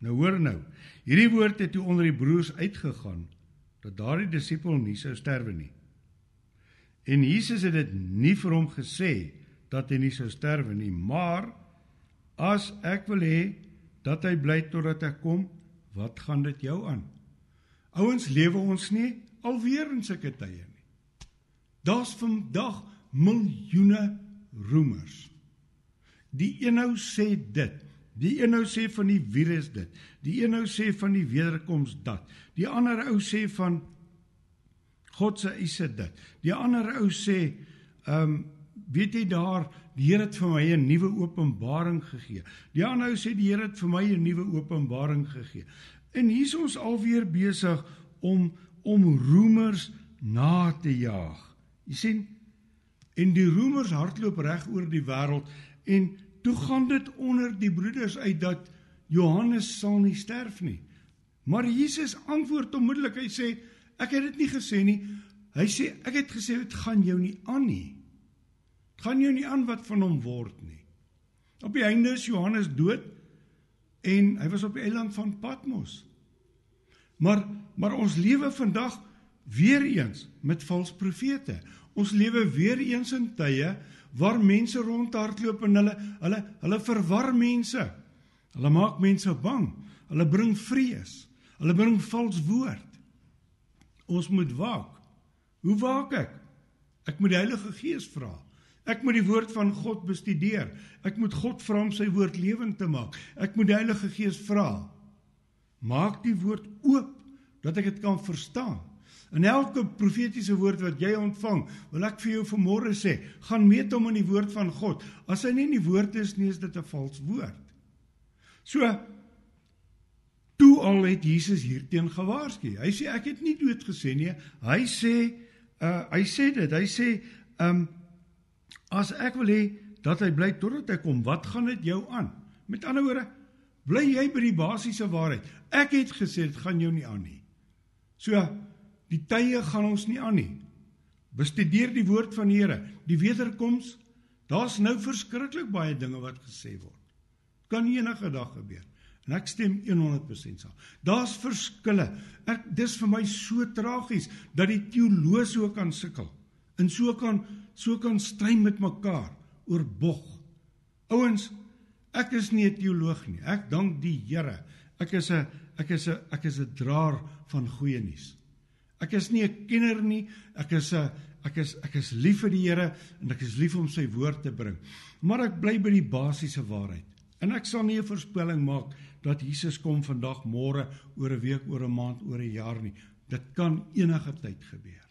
Nou 0.00 0.16
hoor 0.18 0.40
nou. 0.40 0.58
Hierdie 1.06 1.30
woord 1.30 1.60
het 1.62 1.74
toe 1.76 1.84
onder 1.84 2.08
die 2.08 2.16
broers 2.16 2.50
uitgegaan 2.56 3.28
dat 3.84 3.96
daardie 3.96 4.28
disipel 4.32 4.76
nie 4.80 4.96
sou 4.98 5.14
sterwe 5.16 5.52
nie. 5.54 5.70
En 7.08 7.22
Jesus 7.24 7.62
het 7.64 7.76
dit 7.76 7.92
nie 7.94 8.34
vir 8.36 8.54
hom 8.54 8.68
gesê 8.74 9.12
dat 9.72 9.92
hy 9.92 10.00
nie 10.02 10.12
sou 10.12 10.28
sterwe 10.32 10.74
nie, 10.76 10.90
maar 10.90 11.48
as 12.36 12.70
ek 12.86 13.08
wil 13.08 13.22
hê 13.24 13.54
dat 14.04 14.24
hy 14.26 14.34
bly 14.40 14.60
totdat 14.72 15.04
ek 15.06 15.20
kom, 15.22 15.46
wat 15.96 16.20
gaan 16.26 16.44
dit 16.46 16.66
jou 16.68 16.82
aan? 16.88 17.04
Ouens, 17.98 18.28
lewe 18.32 18.60
ons 18.60 18.90
nie 18.94 19.14
alweer 19.46 19.90
in 19.92 20.04
sulke 20.06 20.32
tye. 20.36 20.69
Daar's 21.82 22.14
vandag 22.14 22.84
miljoene 23.10 24.18
roemers. 24.70 25.30
Die 26.30 26.56
een 26.60 26.74
nou 26.74 26.96
sê 26.96 27.34
dit, 27.52 27.78
Die 28.20 28.42
een 28.42 28.54
ou 28.54 28.66
sê 28.68 28.84
van 28.92 29.08
die 29.08 29.20
virus 29.32 29.70
dit. 29.72 30.00
Die 30.24 30.42
een 30.42 30.54
ou 30.58 30.66
sê 30.68 30.90
van 30.92 31.14
die 31.16 31.24
wederkoms 31.28 31.94
dat. 32.04 32.26
Die 32.58 32.68
ander 32.68 33.06
ou 33.08 33.16
sê 33.24 33.46
van 33.48 33.80
God 35.16 35.40
se 35.40 35.52
is 35.60 35.78
dit. 35.80 36.24
Die 36.44 36.54
ander 36.54 36.96
ou 37.00 37.08
sê 37.14 37.40
ehm 38.06 38.34
um, 38.34 38.40
weet 38.90 39.14
jy 39.14 39.24
daar 39.30 39.68
die 39.94 40.08
Here 40.08 40.24
het 40.24 40.36
vir 40.36 40.48
my 40.48 40.62
'n 40.74 40.86
nuwe 40.86 41.10
openbaring 41.22 42.02
gegee. 42.04 42.42
Die 42.72 42.84
ander 42.84 43.10
ou 43.10 43.16
sê 43.16 43.34
die 43.36 43.50
Here 43.50 43.68
het 43.68 43.78
vir 43.78 43.88
my 43.88 44.02
'n 44.04 44.22
nuwe 44.22 44.44
openbaring 44.58 45.28
gegee. 45.28 45.64
En 46.12 46.28
hier's 46.28 46.54
ons 46.54 46.76
alweer 46.76 47.30
besig 47.30 47.84
om 48.20 48.52
om 48.82 49.18
roemers 49.18 49.92
na 50.20 50.72
te 50.72 50.98
jaag. 50.98 51.49
Jy 51.90 51.98
sien 51.98 52.20
en 53.20 53.32
die 53.34 53.48
roemers 53.50 53.90
hardloop 53.92 54.38
reg 54.46 54.68
oor 54.70 54.86
die 54.88 55.02
wêreld 55.04 55.48
en 55.90 56.12
toe 56.44 56.54
gaan 56.56 56.86
dit 56.88 57.08
onder 57.18 57.50
die 57.58 57.72
broeders 57.74 58.16
uit 58.18 58.38
dat 58.40 58.70
Johannes 59.10 59.66
sal 59.80 59.98
nie 59.98 60.14
sterf 60.14 60.60
nie. 60.62 60.78
Maar 61.50 61.66
Jesus 61.66 62.14
antwoord 62.30 62.74
onmiddellik. 62.78 63.18
Hy 63.18 63.28
sê 63.32 63.48
ek 64.00 64.14
het 64.14 64.28
dit 64.30 64.44
nie 64.44 64.50
gesê 64.52 64.82
nie. 64.86 64.98
Hy 65.58 65.66
sê 65.66 65.88
ek 66.06 66.20
het 66.22 66.30
gesê 66.30 66.60
dit 66.62 66.76
gaan 66.84 67.02
jou 67.04 67.18
nie 67.18 67.34
aan 67.50 67.66
nie. 67.66 67.96
Dit 68.94 69.08
gaan 69.08 69.22
jou 69.24 69.32
nie 69.34 69.46
aan 69.48 69.66
wat 69.66 69.82
van 69.88 70.06
hom 70.06 70.20
word 70.22 70.54
nie. 70.62 70.78
Op 71.66 71.74
die 71.74 71.84
einde 71.84 72.14
is 72.14 72.28
Johannes 72.30 72.70
dood 72.78 73.02
en 74.06 74.36
hy 74.40 74.48
was 74.52 74.64
op 74.64 74.78
die 74.78 74.86
eiland 74.86 75.12
van 75.16 75.34
Patmos. 75.42 76.04
Maar 77.18 77.42
maar 77.80 77.96
ons 77.96 78.16
lewe 78.20 78.50
vandag 78.52 78.96
weer 79.50 79.82
eens 79.82 80.28
met 80.40 80.64
valse 80.64 80.94
profete. 80.96 81.58
Ons 81.98 82.12
lewe 82.14 82.44
weer 82.54 82.78
eens 82.78 83.12
in 83.12 83.30
tye 83.36 83.74
waar 84.18 84.38
mense 84.42 84.78
rondhardloop 84.78 85.62
en 85.66 85.80
hulle 85.80 85.94
hulle 86.20 86.42
hulle 86.62 86.80
verwar 86.86 87.32
mense. 87.34 87.86
Hulle 88.56 88.70
maak 88.74 89.00
mense 89.02 89.34
bang. 89.42 89.68
Hulle 90.10 90.26
bring 90.28 90.54
vrees. 90.58 91.24
Hulle 91.60 91.74
bring 91.76 91.98
vals 92.02 92.40
woord. 92.46 93.00
Ons 94.10 94.28
moet 94.28 94.52
waak. 94.58 94.96
Hoe 95.62 95.76
waak 95.78 96.14
ek? 96.18 96.32
Ek 97.10 97.20
moet 97.20 97.34
die 97.34 97.40
Heilige 97.40 97.72
Gees 97.78 98.06
vra. 98.10 98.30
Ek 98.90 99.04
moet 99.06 99.18
die 99.20 99.26
woord 99.26 99.52
van 99.54 99.70
God 99.76 100.02
bestudeer. 100.08 100.70
Ek 101.06 101.18
moet 101.20 101.34
God 101.36 101.62
vra 101.62 101.84
om 101.84 101.92
sy 101.94 102.08
woord 102.10 102.38
lewend 102.40 102.78
te 102.80 102.88
maak. 102.90 103.16
Ek 103.38 103.54
moet 103.58 103.70
die 103.70 103.76
Heilige 103.76 104.10
Gees 104.14 104.40
vra. 104.48 104.68
Maak 105.80 106.22
die 106.24 106.34
woord 106.36 106.66
oop 106.82 107.12
dat 107.64 107.78
ek 107.78 107.92
dit 107.92 108.00
kan 108.02 108.18
verstaan. 108.24 108.80
En 109.30 109.44
elke 109.46 109.84
profetiese 109.86 110.56
woord 110.58 110.80
wat 110.82 110.98
jy 111.02 111.12
ontvang, 111.14 111.62
wil 111.92 112.06
ek 112.08 112.18
vir 112.24 112.32
jou 112.32 112.44
vanmôre 112.50 112.94
sê, 112.98 113.16
gaan 113.46 113.68
meet 113.68 113.92
hom 113.94 114.08
in 114.10 114.18
die 114.18 114.26
woord 114.26 114.50
van 114.50 114.72
God. 114.74 115.04
As 115.30 115.44
hy 115.46 115.52
nie 115.54 115.68
in 115.68 115.76
die 115.76 115.84
woord 115.84 116.16
is 116.18 116.34
nie, 116.36 116.48
is 116.50 116.58
dit 116.58 116.76
'n 116.76 116.82
vals 116.82 117.20
woord. 117.22 117.54
So 118.64 118.86
toe 120.60 120.80
al 120.84 121.02
het 121.08 121.24
Jesus 121.24 121.62
hierteen 121.62 122.10
gewaarsku. 122.10 122.76
Hy 122.80 122.90
sê 122.92 123.08
ek 123.08 123.30
het 123.32 123.40
nie 123.40 123.56
dood 123.56 123.84
gesê 123.86 124.14
nie. 124.16 124.34
Hy 124.62 124.84
sê 124.84 125.14
uh 125.80 126.04
hy 126.12 126.24
sê 126.28 126.50
dit. 126.54 126.70
Hy 126.70 126.86
sê 126.86 127.22
um 127.58 127.88
as 128.90 129.12
ek 129.12 129.38
wil 129.40 129.46
hê 129.46 129.62
dat 130.02 130.20
hy 130.20 130.30
bly 130.30 130.52
totdat 130.58 130.90
ek 130.96 131.02
kom, 131.02 131.22
wat 131.22 131.46
gaan 131.46 131.66
dit 131.66 131.84
jou 131.84 132.04
aan? 132.10 132.30
Met 132.66 132.84
ander 132.84 133.04
woorde, 133.04 133.26
bly 133.88 134.04
jy 134.04 134.26
by 134.32 134.40
die 134.40 134.56
basiese 134.56 135.08
waarheid. 135.10 135.44
Ek 135.70 135.92
het 135.92 136.12
gesê 136.12 136.48
dit 136.48 136.56
gaan 136.56 136.80
jou 136.80 136.92
nie 136.92 137.06
aan 137.06 137.22
nie. 137.22 137.40
So 138.20 138.36
die 139.10 139.22
tye 139.26 139.62
gaan 139.66 139.88
ons 139.90 140.06
nie 140.08 140.20
aan 140.20 140.38
nie. 140.38 140.50
Bestudeer 141.36 141.92
die 141.94 142.06
woord 142.06 142.34
van 142.34 142.50
die 142.50 142.60
Here. 142.60 142.80
Die 143.06 143.18
wederkoms, 143.18 143.96
daar's 144.50 144.78
nou 144.82 144.96
verskriklik 144.98 145.70
baie 145.70 145.94
dinge 145.98 146.20
wat 146.22 146.40
gesê 146.46 146.76
word. 146.78 146.96
Kan 147.70 147.86
enige 147.86 148.30
dag 148.34 148.50
gebeur. 148.54 148.82
En 149.28 149.36
ek 149.38 149.46
stem 149.50 149.76
100% 149.86 150.64
saam. 150.64 150.74
Daar's 151.06 151.36
verskille. 151.38 152.08
Ek 152.50 152.64
dis 152.74 152.96
vir 152.98 153.10
my 153.12 153.22
so 153.28 153.66
tragies 153.76 154.26
dat 154.58 154.72
die 154.72 154.80
teoloë 154.90 155.44
so 155.46 155.70
kan 155.74 155.92
sukkel. 155.94 156.26
En 156.80 156.88
so 156.90 157.14
kan 157.14 157.44
so 157.78 158.00
kan 158.02 158.18
stry 158.20 158.56
met 158.58 158.80
mekaar 158.82 159.30
oor 159.70 159.84
bog. 159.84 160.24
Ouens, 161.14 161.48
ek 162.12 162.34
is 162.34 162.50
nie 162.52 162.66
'n 162.66 162.74
teoloog 162.74 163.26
nie. 163.28 163.40
Ek 163.44 163.70
dank 163.70 164.02
die 164.02 164.18
Here. 164.26 164.64
Ek 164.98 165.12
is 165.12 165.30
'n 165.30 165.46
ek 165.78 165.90
is 165.90 166.08
'n 166.08 166.18
ek 166.32 166.44
is 166.44 166.58
'n 166.58 166.74
draer 166.74 167.20
van 167.48 167.68
goeie 167.68 168.00
nuus. 168.00 168.36
Ek 169.00 169.12
is 169.12 169.30
nie 169.30 169.42
'n 169.42 169.66
kenner 169.66 170.02
nie. 170.02 170.28
Ek 170.54 170.72
is 170.72 170.92
'n 170.92 171.10
ek 171.44 171.56
is 171.56 171.76
ek 171.82 171.94
is 171.96 172.12
lief 172.12 172.40
vir 172.40 172.50
die 172.50 172.68
Here 172.68 172.94
en 173.22 173.30
ek 173.30 173.42
is 173.42 173.56
lief 173.56 173.76
om 173.76 173.88
sy 173.88 174.06
woord 174.06 174.42
te 174.42 174.50
bring. 174.50 174.76
Maar 175.22 175.46
ek 175.46 175.60
bly 175.60 175.78
by 175.78 175.90
die 175.90 176.08
basiese 176.08 176.62
waarheid. 176.62 177.04
En 177.40 177.52
ek 177.52 177.66
sal 177.66 177.82
nie 177.82 177.98
'n 177.98 178.04
voorspelling 178.04 178.64
maak 178.64 178.92
dat 179.22 179.40
Jesus 179.40 179.78
kom 179.78 180.02
vandag, 180.02 180.44
môre, 180.44 180.88
oor 181.16 181.30
'n 181.30 181.40
week, 181.40 181.62
oor 181.68 181.84
'n 181.84 181.94
maand, 181.94 182.22
oor 182.22 182.38
'n 182.38 182.52
jaar 182.52 182.80
nie. 182.82 182.94
Dit 183.28 183.52
kan 183.54 183.84
enige 183.94 184.32
tyd 184.40 184.64
gebeur. 184.64 185.08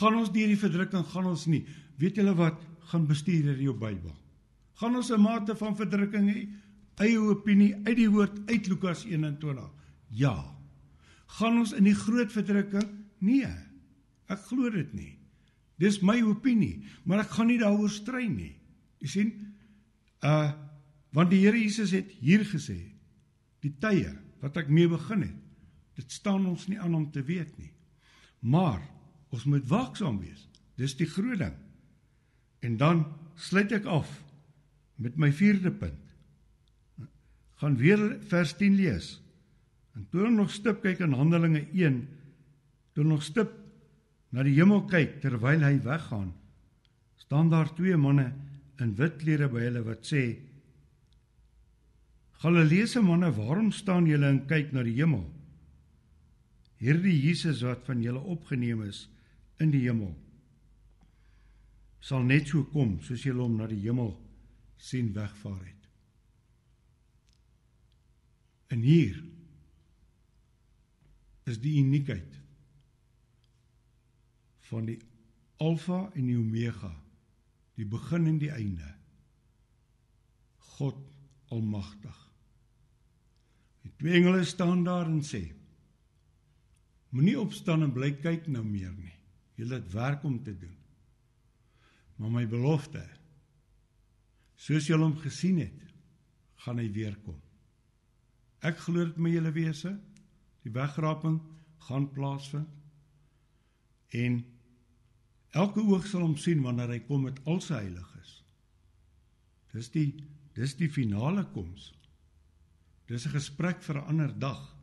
Gaan 0.00 0.14
ons 0.14 0.32
deur 0.32 0.46
die 0.48 0.56
verdrukking, 0.56 1.04
gaan 1.04 1.26
ons 1.26 1.46
nie. 1.46 1.66
Weet 1.98 2.16
julle 2.16 2.34
wat? 2.34 2.60
Gaan 2.90 3.06
bestuur 3.06 3.42
hier 3.42 3.60
jou 3.60 3.74
Bybel. 3.74 4.16
Gaan 4.74 4.96
ons 4.96 5.10
'n 5.10 5.20
mate 5.20 5.54
van 5.56 5.76
verdrukking 5.76 6.28
hê? 6.28 6.48
Eie 6.96 7.18
opinie 7.18 7.74
uit 7.84 7.96
die 7.96 8.10
woord 8.10 8.50
uit 8.50 8.66
Lukas 8.68 9.04
21. 9.04 9.70
Ja. 10.10 10.61
Gaan 11.38 11.60
ons 11.62 11.72
in 11.76 11.86
die 11.88 11.96
groot 11.96 12.32
verdrukking? 12.32 12.88
Nee. 13.24 13.50
Ek 14.32 14.42
glo 14.48 14.70
dit 14.72 14.92
nie. 14.96 15.12
Dis 15.80 16.00
my 16.04 16.18
opinie, 16.26 16.82
maar 17.08 17.24
ek 17.24 17.32
gaan 17.36 17.48
nie 17.50 17.60
daaroor 17.60 17.90
stry 17.90 18.26
nie. 18.30 18.52
Jy 19.02 19.14
sien? 19.16 19.32
Uh 20.24 20.52
want 21.12 21.28
die 21.28 21.42
Here 21.42 21.58
Jesus 21.60 21.90
het 21.92 22.08
hier 22.24 22.40
gesê, 22.48 22.78
die 23.60 23.74
tye 23.84 24.14
wat 24.40 24.56
ek 24.56 24.70
mee 24.72 24.88
begin 24.88 25.26
het. 25.26 25.40
Dit 26.00 26.14
staan 26.14 26.46
ons 26.48 26.64
nie 26.70 26.78
aan 26.80 26.94
om 26.96 27.04
te 27.12 27.20
weet 27.20 27.50
nie. 27.60 27.68
Maar 28.40 28.80
ons 29.28 29.44
moet 29.44 29.66
waaksaam 29.68 30.16
wees. 30.22 30.46
Dis 30.80 30.96
die 30.96 31.10
groot 31.10 31.36
ding. 31.42 31.52
En 32.64 32.78
dan 32.80 33.04
sluit 33.36 33.74
ek 33.76 33.84
af 33.92 34.08
met 34.96 35.20
my 35.20 35.28
vierde 35.36 35.68
punt. 35.68 36.16
Gaan 37.60 37.76
weer 37.76 38.00
vers 38.32 38.56
10 38.56 38.80
lees. 38.80 39.12
En 39.96 40.06
toe 40.10 40.30
nog 40.30 40.50
stip 40.50 40.80
kyk 40.82 41.02
in 41.04 41.16
Handelinge 41.16 41.66
1, 41.72 41.98
toe 42.96 43.04
nog 43.04 43.22
stip 43.22 43.52
na 44.32 44.44
die 44.46 44.54
hemel 44.56 44.86
kyk 44.88 45.20
terwyl 45.20 45.64
hy 45.64 45.76
weggaan, 45.84 46.32
staan 47.20 47.52
daar 47.52 47.68
twee 47.76 47.96
manne 47.96 48.30
in 48.80 48.94
wit 48.96 49.20
klere 49.20 49.50
by 49.52 49.66
hulle 49.66 49.84
wat 49.86 50.08
sê 50.08 50.24
Galileese 52.42 52.98
manne, 53.04 53.28
waarom 53.36 53.68
staan 53.70 54.08
julle 54.10 54.26
en 54.26 54.40
kyk 54.50 54.72
na 54.74 54.82
die 54.82 54.96
hemel? 54.96 55.22
Hierdie 56.82 57.14
Jesus 57.22 57.60
wat 57.62 57.84
van 57.86 58.00
julle 58.02 58.18
opgeneem 58.18 58.80
is 58.88 59.04
in 59.62 59.70
die 59.70 59.84
hemel 59.84 60.10
sal 62.02 62.24
net 62.26 62.50
so 62.50 62.66
kom 62.74 62.96
soos 63.06 63.22
julle 63.22 63.44
hom 63.44 63.54
na 63.60 63.68
die 63.70 63.80
hemel 63.84 64.10
sien 64.82 65.12
wegvaar 65.14 65.60
het. 65.62 65.84
En 68.74 68.82
hier 68.82 69.20
is 71.48 71.58
die 71.62 71.76
uniekheid 71.80 72.38
van 74.70 74.86
die 74.88 74.98
alfa 75.62 76.04
en 76.16 76.28
die 76.28 76.38
omega, 76.38 76.92
die 77.78 77.86
begin 77.88 78.28
en 78.30 78.38
die 78.40 78.52
einde. 78.54 78.88
God 80.76 81.00
almagtig. 81.52 82.18
Die 83.82 83.92
twee 83.98 84.20
engele 84.20 84.44
staan 84.48 84.84
daar 84.86 85.10
en 85.10 85.20
sê: 85.26 85.42
Moenie 87.12 87.36
opstaan 87.40 87.84
en 87.84 87.92
bly 87.92 88.14
kyk 88.22 88.46
nou 88.48 88.62
meer 88.64 88.92
nie. 88.96 89.12
Julle 89.60 89.76
het 89.82 89.90
werk 89.92 90.22
om 90.24 90.38
te 90.42 90.54
doen. 90.56 90.76
Maar 92.16 92.32
my 92.32 92.44
belofte, 92.48 93.02
soos 94.56 94.86
julle 94.88 95.04
hom 95.04 95.18
gesien 95.20 95.58
het, 95.60 95.80
gaan 96.64 96.78
hy 96.80 96.86
weer 96.94 97.16
kom. 97.26 97.36
Ek 98.62 98.78
glo 98.84 99.04
dit 99.04 99.18
met 99.18 99.34
julle 99.34 99.52
wese, 99.52 99.92
die 100.62 100.72
wegraping 100.72 101.40
gaan 101.88 102.08
plaasvind. 102.14 102.68
En 104.12 104.42
elke 105.56 105.80
oog 105.80 106.06
sal 106.06 106.24
hom 106.26 106.36
sien 106.36 106.62
wanneer 106.64 106.92
hy 106.92 107.00
kom 107.06 107.26
met 107.26 107.40
al 107.48 107.60
sy 107.64 107.80
heiliges. 107.80 108.42
Dis 109.72 109.90
die 109.94 110.10
dis 110.52 110.74
die 110.76 110.90
finale 110.92 111.46
koms. 111.54 111.94
Dis 113.08 113.26
'n 113.26 113.36
gesprek 113.36 113.82
vir 113.82 113.96
'n 113.96 114.08
ander 114.08 114.38
dag. 114.38 114.76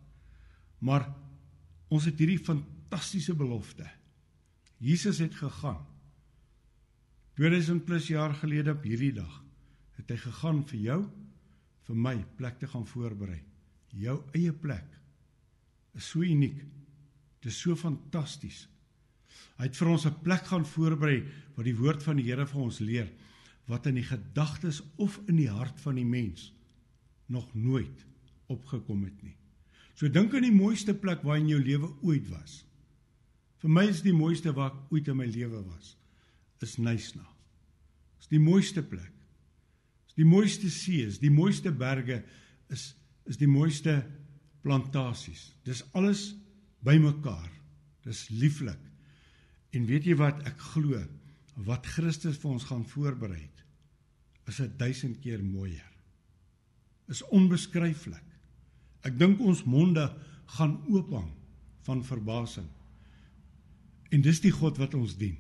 Maar 0.80 1.13
ons 1.89 2.06
het 2.06 2.18
hierdie 2.20 2.39
fantastiese 2.39 3.36
belofte. 3.36 3.89
Jesus 4.78 5.18
het 5.20 5.36
gegaan. 5.36 5.86
2000 7.36 7.86
plus 7.86 8.08
jaar 8.08 8.34
gelede 8.34 8.72
op 8.72 8.84
hierdie 8.84 9.13
dag 9.13 9.44
het 9.96 10.10
hy 10.10 10.18
gegaan 10.18 10.63
vir 10.68 10.80
jou, 10.80 11.10
vir 11.84 11.96
my 11.96 12.26
plek 12.36 12.60
te 12.60 12.68
gaan 12.68 12.86
voorberei. 12.88 13.44
Jou 13.89 14.24
eie 14.34 14.54
plek 14.54 14.98
is 15.95 16.10
so 16.10 16.21
uniek. 16.21 16.58
Dit 17.39 17.52
is 17.52 17.60
so 17.60 17.75
fantasties. 17.75 18.67
Hy 19.58 19.67
het 19.67 19.75
vir 19.75 19.88
ons 19.88 20.06
'n 20.06 20.21
plek 20.23 20.45
gaan 20.47 20.65
voorberei 20.65 21.23
wat 21.56 21.65
die 21.65 21.75
woord 21.75 22.04
van 22.04 22.15
die 22.15 22.25
Here 22.25 22.45
vir 22.45 22.62
ons 22.62 22.80
leer 22.80 23.10
wat 23.67 23.86
in 23.86 23.95
die 23.95 24.08
gedagtes 24.08 24.82
of 24.97 25.19
in 25.28 25.36
die 25.36 25.49
hart 25.49 25.80
van 25.80 25.95
die 25.95 26.06
mens 26.06 26.54
nog 27.28 27.54
nooit 27.54 28.06
opgekom 28.47 29.04
het 29.04 29.23
nie. 29.23 29.36
So 29.93 30.10
dink 30.10 30.34
aan 30.34 30.47
die 30.47 30.56
mooiste 30.56 30.93
plek 30.93 31.21
waar 31.21 31.38
in 31.38 31.47
jou 31.52 31.60
lewe 31.62 31.91
ooit 32.02 32.28
was. 32.30 32.65
Vir 33.60 33.69
my 33.69 33.86
is 33.91 34.02
die 34.02 34.15
mooiste 34.15 34.54
waar 34.56 34.71
ek 34.71 34.93
ooit 34.93 35.08
in 35.08 35.17
my 35.19 35.28
lewe 35.28 35.62
was, 35.67 35.97
is 36.63 36.78
Nysna. 36.78 37.25
Is 38.19 38.28
die 38.32 38.39
mooiste 38.39 38.82
plek. 38.82 39.12
Is 40.08 40.15
die 40.15 40.25
mooiste 40.25 40.69
see, 40.69 41.04
is 41.06 41.19
die 41.19 41.32
mooiste 41.32 41.71
berge, 41.71 42.23
is 42.69 42.95
is 43.30 43.38
die 43.38 43.47
mooiste 43.47 43.99
plantasies. 44.62 45.50
Dis 45.63 45.84
alles 45.98 46.34
bymekaar. 46.86 47.50
Dis 48.06 48.28
lieflik. 48.30 48.80
En 49.76 49.86
weet 49.86 50.08
jy 50.10 50.15
wat 50.19 50.41
ek 50.50 50.60
glo? 50.74 51.02
Wat 51.67 51.86
Christus 51.86 52.39
vir 52.39 52.56
ons 52.56 52.67
gaan 52.69 52.86
voorberei 52.88 53.41
het, 53.41 53.63
is 54.48 54.62
'n 54.62 54.74
duisend 54.78 55.19
keer 55.19 55.43
mooier. 55.43 55.91
Is 57.08 57.22
onbeskryflik. 57.28 58.24
Ek 59.04 59.19
dink 59.19 59.39
ons 59.39 59.63
monde 59.63 60.15
gaan 60.45 60.82
oophang 60.88 61.32
van 61.82 62.04
verbasing. 62.04 62.67
En 64.10 64.22
dis 64.22 64.41
die 64.41 64.52
God 64.52 64.78
wat 64.78 64.93
ons 64.93 65.17
dien. 65.17 65.38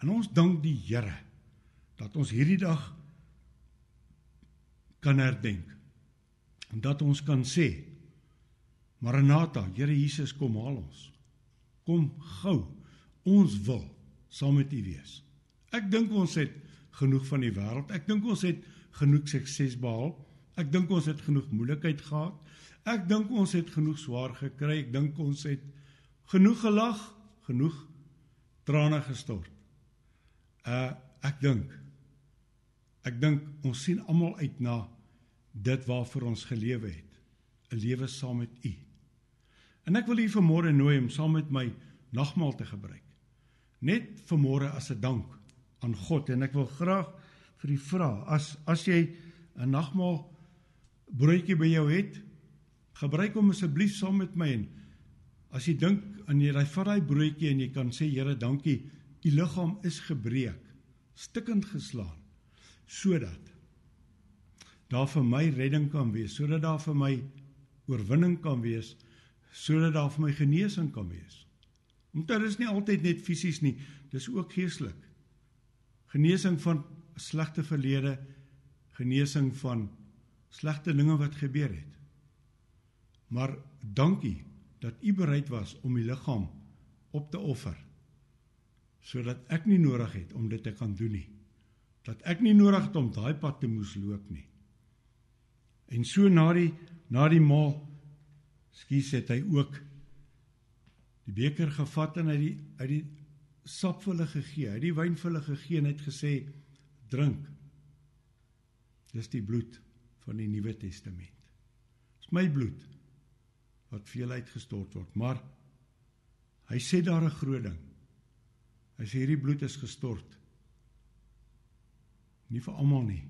En 0.00 0.08
ons 0.08 0.32
dank 0.32 0.62
die 0.62 0.76
Here 0.86 1.16
dat 1.96 2.16
ons 2.16 2.30
hierdie 2.30 2.58
dag 2.58 2.94
kan 5.00 5.18
herdenk. 5.18 5.66
En 6.70 6.80
dat 6.80 7.02
ons 7.02 7.22
kan 7.22 7.44
sê 7.44 7.84
Maranatha, 9.00 9.66
Here 9.76 9.94
Jesus 9.94 10.32
kom 10.34 10.56
haal 10.58 10.80
ons. 10.80 11.10
Kom 11.86 12.10
gou. 12.40 12.66
Ons 13.28 13.58
wil 13.66 13.84
saam 14.28 14.58
met 14.58 14.72
U 14.72 14.80
wees. 14.82 15.20
Ek 15.74 15.90
dink 15.92 16.12
ons 16.12 16.34
het 16.40 16.54
genoeg 16.98 17.26
van 17.28 17.44
die 17.44 17.52
wêreld. 17.54 17.92
Ek 17.94 18.08
dink 18.08 18.26
ons 18.26 18.42
het 18.46 18.64
genoeg 18.98 19.28
sukses 19.30 19.76
behaal. 19.78 20.14
Ek 20.58 20.72
dink 20.74 20.90
ons 20.90 21.06
het 21.06 21.20
genoeg 21.22 21.46
moeilikheid 21.54 22.00
gehad. 22.02 22.34
Ek 22.88 23.04
dink 23.08 23.30
ons 23.30 23.52
het 23.54 23.70
genoeg 23.70 23.98
swaar 24.00 24.34
gekry. 24.38 24.80
Ek 24.86 24.92
dink 24.94 25.18
ons 25.22 25.44
het 25.46 25.62
genoeg 26.32 26.58
gelag, 26.64 27.02
genoeg 27.46 27.76
trane 28.68 29.00
gestort. 29.06 29.52
Uh 30.66 30.90
ek 31.26 31.40
dink 31.42 31.72
ek 33.08 33.16
dink 33.18 33.66
ons 33.66 33.80
sien 33.82 33.98
almal 34.06 34.36
uit 34.38 34.60
na 34.62 34.76
dit 35.50 35.86
waarvoor 35.88 36.28
ons 36.30 36.44
gelewe 36.46 36.92
het. 36.92 37.16
'n 37.72 37.80
Lewe 37.82 38.06
saam 38.06 38.38
met 38.38 38.52
U. 38.64 38.87
En 39.88 39.96
ek 39.96 40.08
wil 40.10 40.20
u 40.20 40.28
vanmôre 40.28 40.72
nooi 40.76 40.98
om 41.00 41.08
saam 41.08 41.32
met 41.38 41.48
my 41.50 41.66
nagmaal 42.12 42.52
te 42.58 42.66
gebruik. 42.68 43.04
Net 43.80 44.20
vanmôre 44.28 44.68
as 44.76 44.90
'n 44.90 45.00
dank 45.00 45.26
aan 45.80 45.94
God 45.94 46.28
en 46.30 46.42
ek 46.42 46.52
wil 46.52 46.66
graag 46.66 47.08
vir 47.62 47.70
u 47.70 47.78
vra 47.78 48.24
as 48.26 48.56
as 48.66 48.84
jy 48.84 49.16
'n 49.56 49.70
nagmaal 49.70 50.28
broodjie 51.08 51.56
by 51.56 51.66
jou 51.66 51.90
het, 51.90 52.28
Gebruik 52.98 53.36
hom 53.38 53.50
asseblief 53.50 53.94
saam 53.94 54.16
met 54.18 54.34
my 54.36 54.48
en 54.52 54.68
As 55.54 55.64
jy 55.64 55.78
dink 55.80 56.02
aan 56.28 56.42
jy 56.42 56.52
vat 56.52 56.86
daai 56.90 57.00
broodjie 57.08 57.48
en 57.48 57.60
jy 57.62 57.68
kan 57.72 57.92
sê 57.94 58.08
Here, 58.10 58.34
dankie, 58.36 58.82
u 59.24 59.30
liggaam 59.32 59.78
is 59.88 60.00
gebreek, 60.04 60.60
stikkend 61.16 61.64
geslaan, 61.72 62.18
sodat 62.86 63.54
daar 64.92 65.08
vir 65.08 65.24
my 65.24 65.42
redding 65.56 65.88
kan 65.92 66.12
wees, 66.12 66.36
sodat 66.36 66.62
daar 66.62 66.78
vir 66.80 66.94
my 66.94 67.12
oorwinning 67.88 68.36
kan 68.44 68.60
wees, 68.62 68.94
sodat 69.50 69.94
daar 69.96 70.10
vir 70.12 70.26
my 70.26 70.32
genesing 70.32 70.90
kan 70.92 71.08
wees. 71.08 71.44
Want 72.10 72.28
dit 72.28 72.42
is 72.48 72.58
nie 72.58 72.68
altyd 72.68 73.02
net 73.02 73.22
fisies 73.24 73.60
nie, 73.64 73.76
dis 74.12 74.28
ook 74.32 74.52
geestelik. 74.52 75.08
Genesing 76.12 76.60
van 76.60 76.84
slegte 77.20 77.64
verlede, 77.64 78.16
genesing 78.96 79.52
van 79.60 79.88
slegte 80.48 80.94
dinge 80.94 81.16
wat 81.20 81.36
gebeur 81.36 81.68
het. 81.68 81.98
Maar 83.28 83.58
dankie 83.82 84.42
dat 84.80 84.94
u 85.02 85.12
bereid 85.14 85.48
was 85.48 85.76
om 85.82 85.96
u 85.96 86.04
liggaam 86.04 86.48
op 87.10 87.30
te 87.30 87.38
offer 87.38 87.76
sodat 89.08 89.40
ek 89.48 89.64
nie 89.64 89.78
nodig 89.80 90.12
het 90.12 90.32
om 90.36 90.48
dit 90.52 90.60
te 90.62 90.74
kan 90.76 90.92
doen 90.94 91.14
nie. 91.16 91.28
Dat 92.04 92.20
ek 92.28 92.42
nie 92.44 92.52
nodig 92.52 92.90
het 92.90 92.96
om 92.96 93.06
daai 93.12 93.32
pad 93.40 93.60
te 93.62 93.68
moes 93.70 93.94
loop 93.96 94.26
nie. 94.28 94.44
En 95.88 96.04
so 96.04 96.28
na 96.28 96.50
die 96.52 96.72
na 97.08 97.28
die 97.32 97.40
maal 97.40 97.87
skuis 98.78 99.12
het 99.16 99.32
hy 99.34 99.40
ook 99.54 99.78
die 101.28 101.34
beker 101.36 101.70
gevat 101.74 102.20
en 102.22 102.30
uit 102.32 102.40
die 102.40 102.54
uit 102.80 102.90
die 102.92 103.02
sap 103.68 104.00
vir 104.04 104.14
hulle 104.14 104.28
gegee, 104.32 104.70
uit 104.72 104.84
die 104.86 104.94
wyn 104.96 105.16
vir 105.18 105.30
hulle 105.30 105.44
gegee 105.44 105.80
en 105.82 105.90
het 105.90 106.00
gesê 106.00 106.32
drink. 107.12 107.42
Dis 109.12 109.28
die 109.32 109.42
bloed 109.44 109.76
van 110.24 110.40
die 110.40 110.48
Nuwe 110.48 110.72
Testament. 110.80 111.34
Dis 112.20 112.32
my 112.32 112.46
bloed 112.52 112.86
wat 113.92 114.08
vir 114.08 114.22
julle 114.22 114.40
uitgestort 114.40 114.96
word, 114.96 115.12
maar 115.16 115.40
hy 116.72 116.80
sê 116.80 117.02
daar 117.04 117.24
'n 117.24 117.38
groot 117.40 117.62
ding. 117.64 117.78
Hy 118.98 119.04
sê 119.04 119.22
hierdie 119.22 119.40
bloed 119.40 119.62
is 119.62 119.76
gestort 119.76 120.38
nie 122.48 122.60
vir 122.60 122.74
almal 122.74 123.02
nie. 123.02 123.22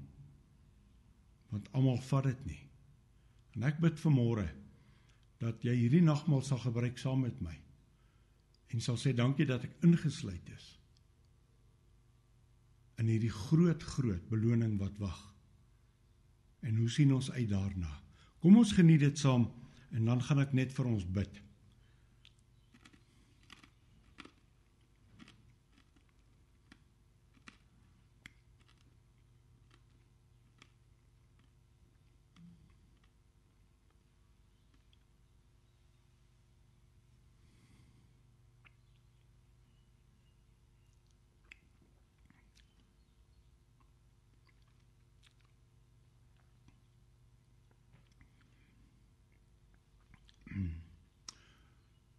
Want 1.50 1.68
almal 1.72 1.98
vat 1.98 2.24
dit 2.24 2.46
nie. 2.46 2.62
En 3.56 3.62
ek 3.62 3.80
bid 3.80 3.98
vir 3.98 4.12
môre 4.12 4.46
dat 5.38 5.62
jy 5.62 5.74
hierdie 5.76 6.02
nagmaal 6.02 6.42
sal 6.42 6.60
gebruik 6.62 6.98
saam 6.98 7.22
met 7.26 7.38
my 7.44 7.54
en 8.74 8.82
sal 8.84 8.98
sê 9.00 9.14
dankie 9.16 9.46
dat 9.48 9.64
ek 9.64 9.86
ingesluit 9.86 10.50
is 10.56 10.78
in 12.98 13.06
hierdie 13.06 13.32
groot 13.32 13.82
groot 13.94 14.24
beloning 14.30 14.74
wat 14.80 14.96
wag. 14.98 15.18
En 16.66 16.76
hoe 16.76 16.88
sien 16.90 17.12
ons 17.14 17.30
uit 17.30 17.46
daarna? 17.50 17.92
Kom 18.42 18.58
ons 18.58 18.72
geniet 18.74 19.04
dit 19.04 19.18
saam 19.18 19.46
en 19.94 20.10
dan 20.10 20.22
gaan 20.22 20.42
ek 20.42 20.54
net 20.58 20.74
vir 20.74 20.90
ons 20.90 21.04
bid. 21.06 21.38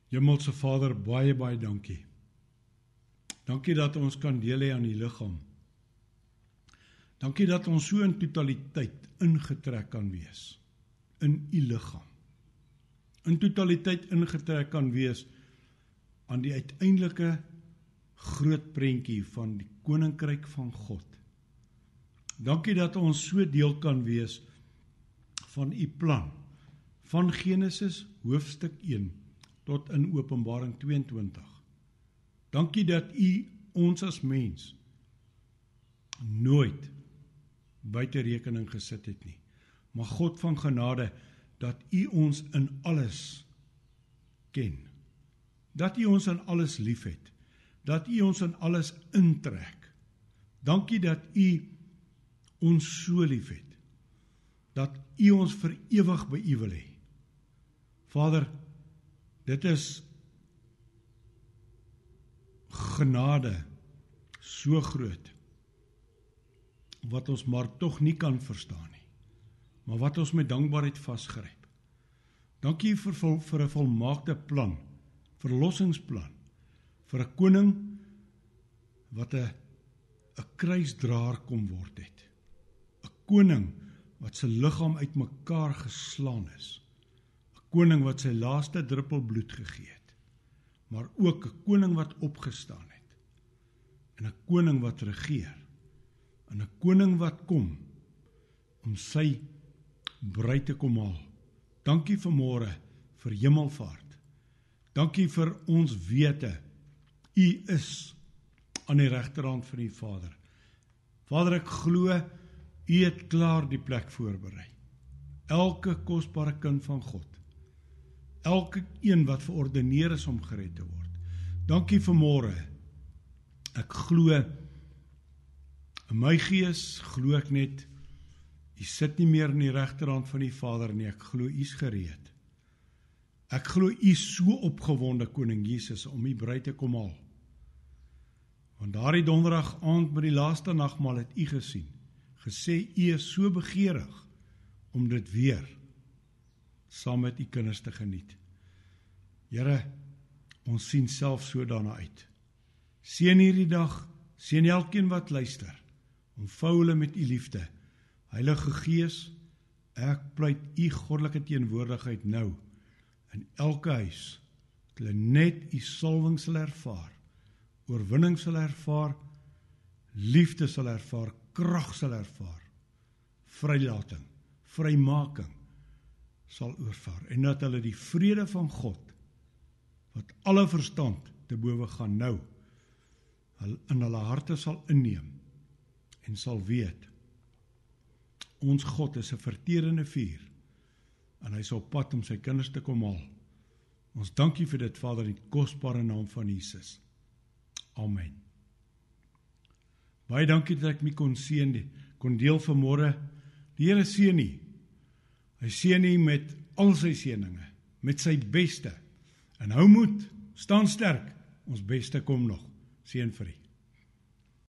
Hemelse 0.10 0.52
Vader, 0.52 0.96
baie 0.96 1.36
baie 1.38 1.58
dankie. 1.58 2.00
Dankie 3.46 3.76
dat 3.78 3.98
ons 3.98 4.18
kan 4.22 4.40
deel 4.42 4.66
hê 4.66 4.72
aan 4.74 4.86
die 4.86 4.98
liggaam. 4.98 5.38
Dankie 7.20 7.48
dat 7.50 7.68
ons 7.68 7.90
so 7.90 8.02
in 8.06 8.16
totaliteit 8.22 9.10
ingetrek 9.26 9.90
kan 9.92 10.08
wees 10.14 10.56
in 11.26 11.36
u 11.52 11.62
liggaam. 11.68 12.06
In 13.28 13.38
totaliteit 13.42 14.08
ingetrek 14.16 14.70
kan 14.72 14.92
wees 14.94 15.26
aan 16.30 16.42
die 16.46 16.54
uiteindelike 16.54 17.34
groot 18.20 18.72
prentjie 18.74 19.22
van 19.34 19.58
die 19.60 19.68
koninkryk 19.84 20.48
van 20.56 20.72
God. 20.88 21.06
Dankie 22.38 22.76
dat 22.78 22.96
ons 22.96 23.26
so 23.28 23.44
deel 23.46 23.76
kan 23.84 24.04
wees 24.08 24.40
van 25.56 25.74
u 25.74 25.88
plan 26.00 26.30
van 27.10 27.34
Genesis 27.34 28.06
hoofstuk 28.24 28.76
1 28.86 29.10
tot 29.70 29.92
in 29.94 30.10
Openbaring 30.18 30.74
22. 30.82 31.46
Dankie 32.50 32.86
dat 32.90 33.14
u 33.14 33.30
ons 33.78 34.04
as 34.04 34.22
mens 34.26 34.74
nooit 36.26 36.90
buite 37.82 38.24
rekening 38.26 38.66
gesit 38.72 39.06
het 39.06 39.26
nie. 39.26 39.38
Maar 39.94 40.10
God 40.10 40.40
van 40.40 40.58
genade 40.58 41.12
dat 41.62 41.84
u 41.90 42.06
ons 42.06 42.44
in 42.58 42.70
alles 42.82 43.46
ken. 44.52 44.80
Dat 45.72 45.98
u 45.98 46.06
ons 46.06 46.28
in 46.28 46.42
alles 46.46 46.78
liefhet. 46.78 47.32
Dat 47.86 48.08
u 48.08 48.22
ons 48.22 48.42
in 48.42 48.56
alles 48.58 48.94
intrek. 49.12 49.94
Dankie 50.60 51.00
dat 51.00 51.20
u 51.34 51.78
ons 52.60 52.90
so 53.04 53.24
liefhet. 53.24 53.78
Dat 54.74 54.98
u 55.16 55.30
ons 55.32 55.54
vir 55.62 55.78
ewig 55.90 56.26
by 56.30 56.42
u 56.42 56.58
wil 56.58 56.74
hê. 56.74 56.86
Vader, 58.10 58.50
Dit 59.50 59.66
is 59.66 59.84
genade 62.70 63.56
so 64.46 64.82
groot 64.82 65.32
wat 67.10 67.30
ons 67.34 67.46
maar 67.50 67.70
tog 67.82 67.98
nie 68.06 68.14
kan 68.20 68.38
verstaan 68.44 68.90
nie. 68.92 69.06
Maar 69.88 70.02
wat 70.04 70.20
ons 70.22 70.36
met 70.38 70.50
dankbaarheid 70.50 71.00
vasgryp. 71.02 71.66
Dankie 72.62 72.94
vir 72.96 73.16
vir 73.16 73.62
'n 73.64 73.74
volmaakte 73.74 74.36
plan, 74.36 74.78
verlossingsplan 75.42 76.34
vir 77.08 77.22
'n 77.22 77.36
koning 77.36 77.72
wat 79.18 79.34
'n 79.34 79.50
'n 80.38 80.50
kruisdraer 80.58 81.38
kom 81.48 81.68
word 81.68 81.98
het. 81.98 82.20
'n 83.04 83.10
Koning 83.26 83.74
wat 84.20 84.36
se 84.36 84.48
liggaam 84.48 84.98
uitmekaar 84.98 85.74
geslaan 85.74 86.50
is 86.58 86.82
koning 87.74 88.04
wat 88.06 88.24
sy 88.26 88.32
laaste 88.34 88.82
druppel 88.86 89.22
bloed 89.26 89.52
gegee 89.54 89.90
het, 89.90 90.14
maar 90.90 91.10
ook 91.18 91.46
'n 91.46 91.64
koning 91.66 91.94
wat 91.96 92.14
opgestaan 92.20 92.90
het. 92.90 93.10
En 94.18 94.26
'n 94.26 94.34
koning 94.46 94.82
wat 94.82 95.02
regeer. 95.02 95.56
En 96.50 96.62
'n 96.62 96.70
koning 96.80 97.18
wat 97.18 97.46
kom 97.46 97.78
om 98.84 98.96
sy 98.96 99.40
bruid 100.20 100.66
te 100.66 100.74
kom 100.74 100.98
haal. 100.98 101.22
Dankie 101.84 102.18
vir 102.18 102.32
môre 102.32 102.76
vir 103.18 103.32
hemelvaart. 103.32 104.18
Dankie 104.94 105.28
vir 105.28 105.56
ons 105.68 106.08
wete 106.08 106.60
u 107.36 107.64
is 107.68 108.16
aan 108.86 108.98
die 108.98 109.08
regterhand 109.08 109.66
van 109.66 109.80
die 109.80 109.92
Vader. 109.92 110.38
Vader, 111.26 111.54
ek 111.54 111.68
glo 111.68 112.22
u 112.88 113.04
het 113.04 113.28
klaar 113.28 113.70
die 113.70 113.80
plek 113.80 114.10
voorberei. 114.12 114.68
Elke 115.48 115.96
kosbare 115.96 116.60
kind 116.60 116.84
van 116.86 117.02
God 117.02 117.39
elke 118.48 118.84
een 119.02 119.26
wat 119.28 119.44
verordeneer 119.44 120.12
is 120.16 120.28
om 120.28 120.42
gered 120.44 120.76
te 120.76 120.86
word. 120.86 121.10
Dankie 121.68 122.00
vir 122.02 122.16
môre. 122.16 122.56
Ek 123.78 123.94
glo 124.08 124.34
in 126.10 126.18
my 126.18 126.38
gees 126.42 127.00
glo 127.14 127.38
ek 127.38 127.52
net 127.54 127.86
u 128.80 128.86
sit 128.88 129.20
nie 129.20 129.28
meer 129.30 129.52
in 129.54 129.62
die 129.62 129.74
regterhand 129.76 130.28
van 130.32 130.42
die 130.42 130.54
Vader 130.56 130.94
nie. 130.96 131.10
Ek 131.12 131.22
glo 131.32 131.46
u's 131.46 131.76
gereed. 131.78 132.32
Ek 133.54 133.68
glo 133.76 133.90
u 133.90 134.14
so 134.16 134.56
opgewonde 134.66 135.28
koning 135.34 135.66
Jesus 135.68 136.06
om 136.10 136.26
u 136.26 136.36
bruid 136.36 136.64
te 136.70 136.74
kom 136.74 136.96
haal. 136.98 137.16
Want 138.80 138.96
daardie 138.96 139.26
donderdag 139.28 139.76
aand 139.84 140.14
by 140.16 140.24
die 140.24 140.36
laaste 140.36 140.74
nagmaal 140.74 141.26
het 141.26 141.34
u 141.36 141.46
gesien, 141.50 141.90
gesê 142.46 142.80
u 142.96 143.10
is 143.14 143.26
so 143.34 143.52
begeerig 143.52 144.16
om 144.96 145.10
dit 145.12 145.28
weer 145.34 145.66
saam 146.90 147.24
met 147.26 147.40
u 147.40 147.46
kinders 147.46 147.82
te 147.82 147.92
geniet. 147.94 148.36
Here, 149.50 149.80
ons 150.70 150.90
sien 150.90 151.08
self 151.10 151.46
so 151.46 151.66
daarna 151.66 151.96
uit. 152.02 152.26
Seën 153.02 153.40
hierdie 153.42 153.70
dag, 153.70 153.94
seën 154.38 154.66
elkeen 154.70 155.10
wat 155.10 155.32
luister. 155.34 155.74
Omvou 156.38 156.80
hulle 156.82 156.96
met 156.96 157.16
u 157.16 157.26
liefde. 157.26 157.64
Heilige 158.34 158.74
Gees, 158.84 159.18
ek 159.98 160.22
pleit 160.38 160.62
u 160.80 160.90
goddelike 160.94 161.42
teenwoordigheid 161.48 162.26
nou 162.30 162.52
in 163.36 163.46
elke 163.62 163.98
huis. 164.02 164.40
Dat 164.90 165.02
hulle 165.02 165.16
net 165.18 165.74
u 165.74 165.82
salwing 165.84 166.38
sal 166.42 166.62
ervaar. 166.62 167.12
Oorwinning 167.90 168.38
sal 168.40 168.58
ervaar. 168.62 169.16
Liefde 170.14 170.68
sal 170.68 170.90
ervaar, 170.90 171.34
krag 171.54 171.94
sal 171.98 172.14
ervaar. 172.18 172.62
Vrylating, 173.60 174.26
vrymaking 174.76 175.59
sal 176.50 176.74
oorvaar 176.82 177.30
en 177.34 177.46
dat 177.46 177.62
hulle 177.66 177.82
die 177.84 177.96
vrede 177.96 178.48
van 178.50 178.70
God 178.74 179.14
wat 180.18 180.34
alle 180.50 180.66
verstand 180.68 181.30
te 181.48 181.58
bowe 181.58 181.88
gaan 181.98 182.18
nou 182.18 182.36
in 183.66 184.02
hulle 184.02 184.24
harte 184.30 184.58
sal 184.58 184.82
inneem 184.90 185.30
en 186.28 186.38
sal 186.38 186.62
weet 186.66 187.08
ons 188.60 188.84
God 188.84 189.18
is 189.22 189.32
'n 189.34 189.46
verterende 189.46 190.06
vuur 190.06 190.50
en 191.46 191.56
hy 191.56 191.64
op 191.76 191.90
pad 191.94 192.14
om 192.14 192.24
sy 192.24 192.38
kinders 192.44 192.72
te 192.74 192.82
kom 192.84 193.04
haal. 193.04 193.22
Ons 194.20 194.34
dankie 194.36 194.68
vir 194.68 194.80
dit 194.80 194.98
Vader 195.00 195.30
in 195.30 195.38
die 195.38 195.50
kosbare 195.54 196.02
naam 196.04 196.28
van 196.28 196.50
Jesus. 196.50 196.98
Amen. 198.00 198.34
Baie 200.30 200.48
dankie 200.50 200.76
dat 200.80 200.98
ek 200.98 201.04
my 201.06 201.14
kon 201.18 201.36
seën 201.36 201.72
die 201.74 201.86
kon 202.20 202.38
deel 202.38 202.60
vanmôre. 202.60 203.14
Die 203.80 203.88
Here 203.88 204.04
seën 204.06 204.36
nie. 204.36 204.60
Hy 205.60 205.72
seën 205.74 206.04
nie 206.04 206.18
met 206.22 206.48
al 206.80 206.94
sy 206.96 207.14
seëninge, 207.18 207.66
met 208.06 208.22
sy 208.24 208.38
beste. 208.40 208.94
En 209.60 209.76
hou 209.76 209.88
moed, 209.92 210.22
staan 210.56 210.88
sterk. 210.88 211.28
Ons 211.70 211.84
beste 211.86 212.22
kom 212.26 212.48
nog. 212.48 212.62
Seën 213.04 213.32
vir 213.36 213.52
u. 213.52 213.56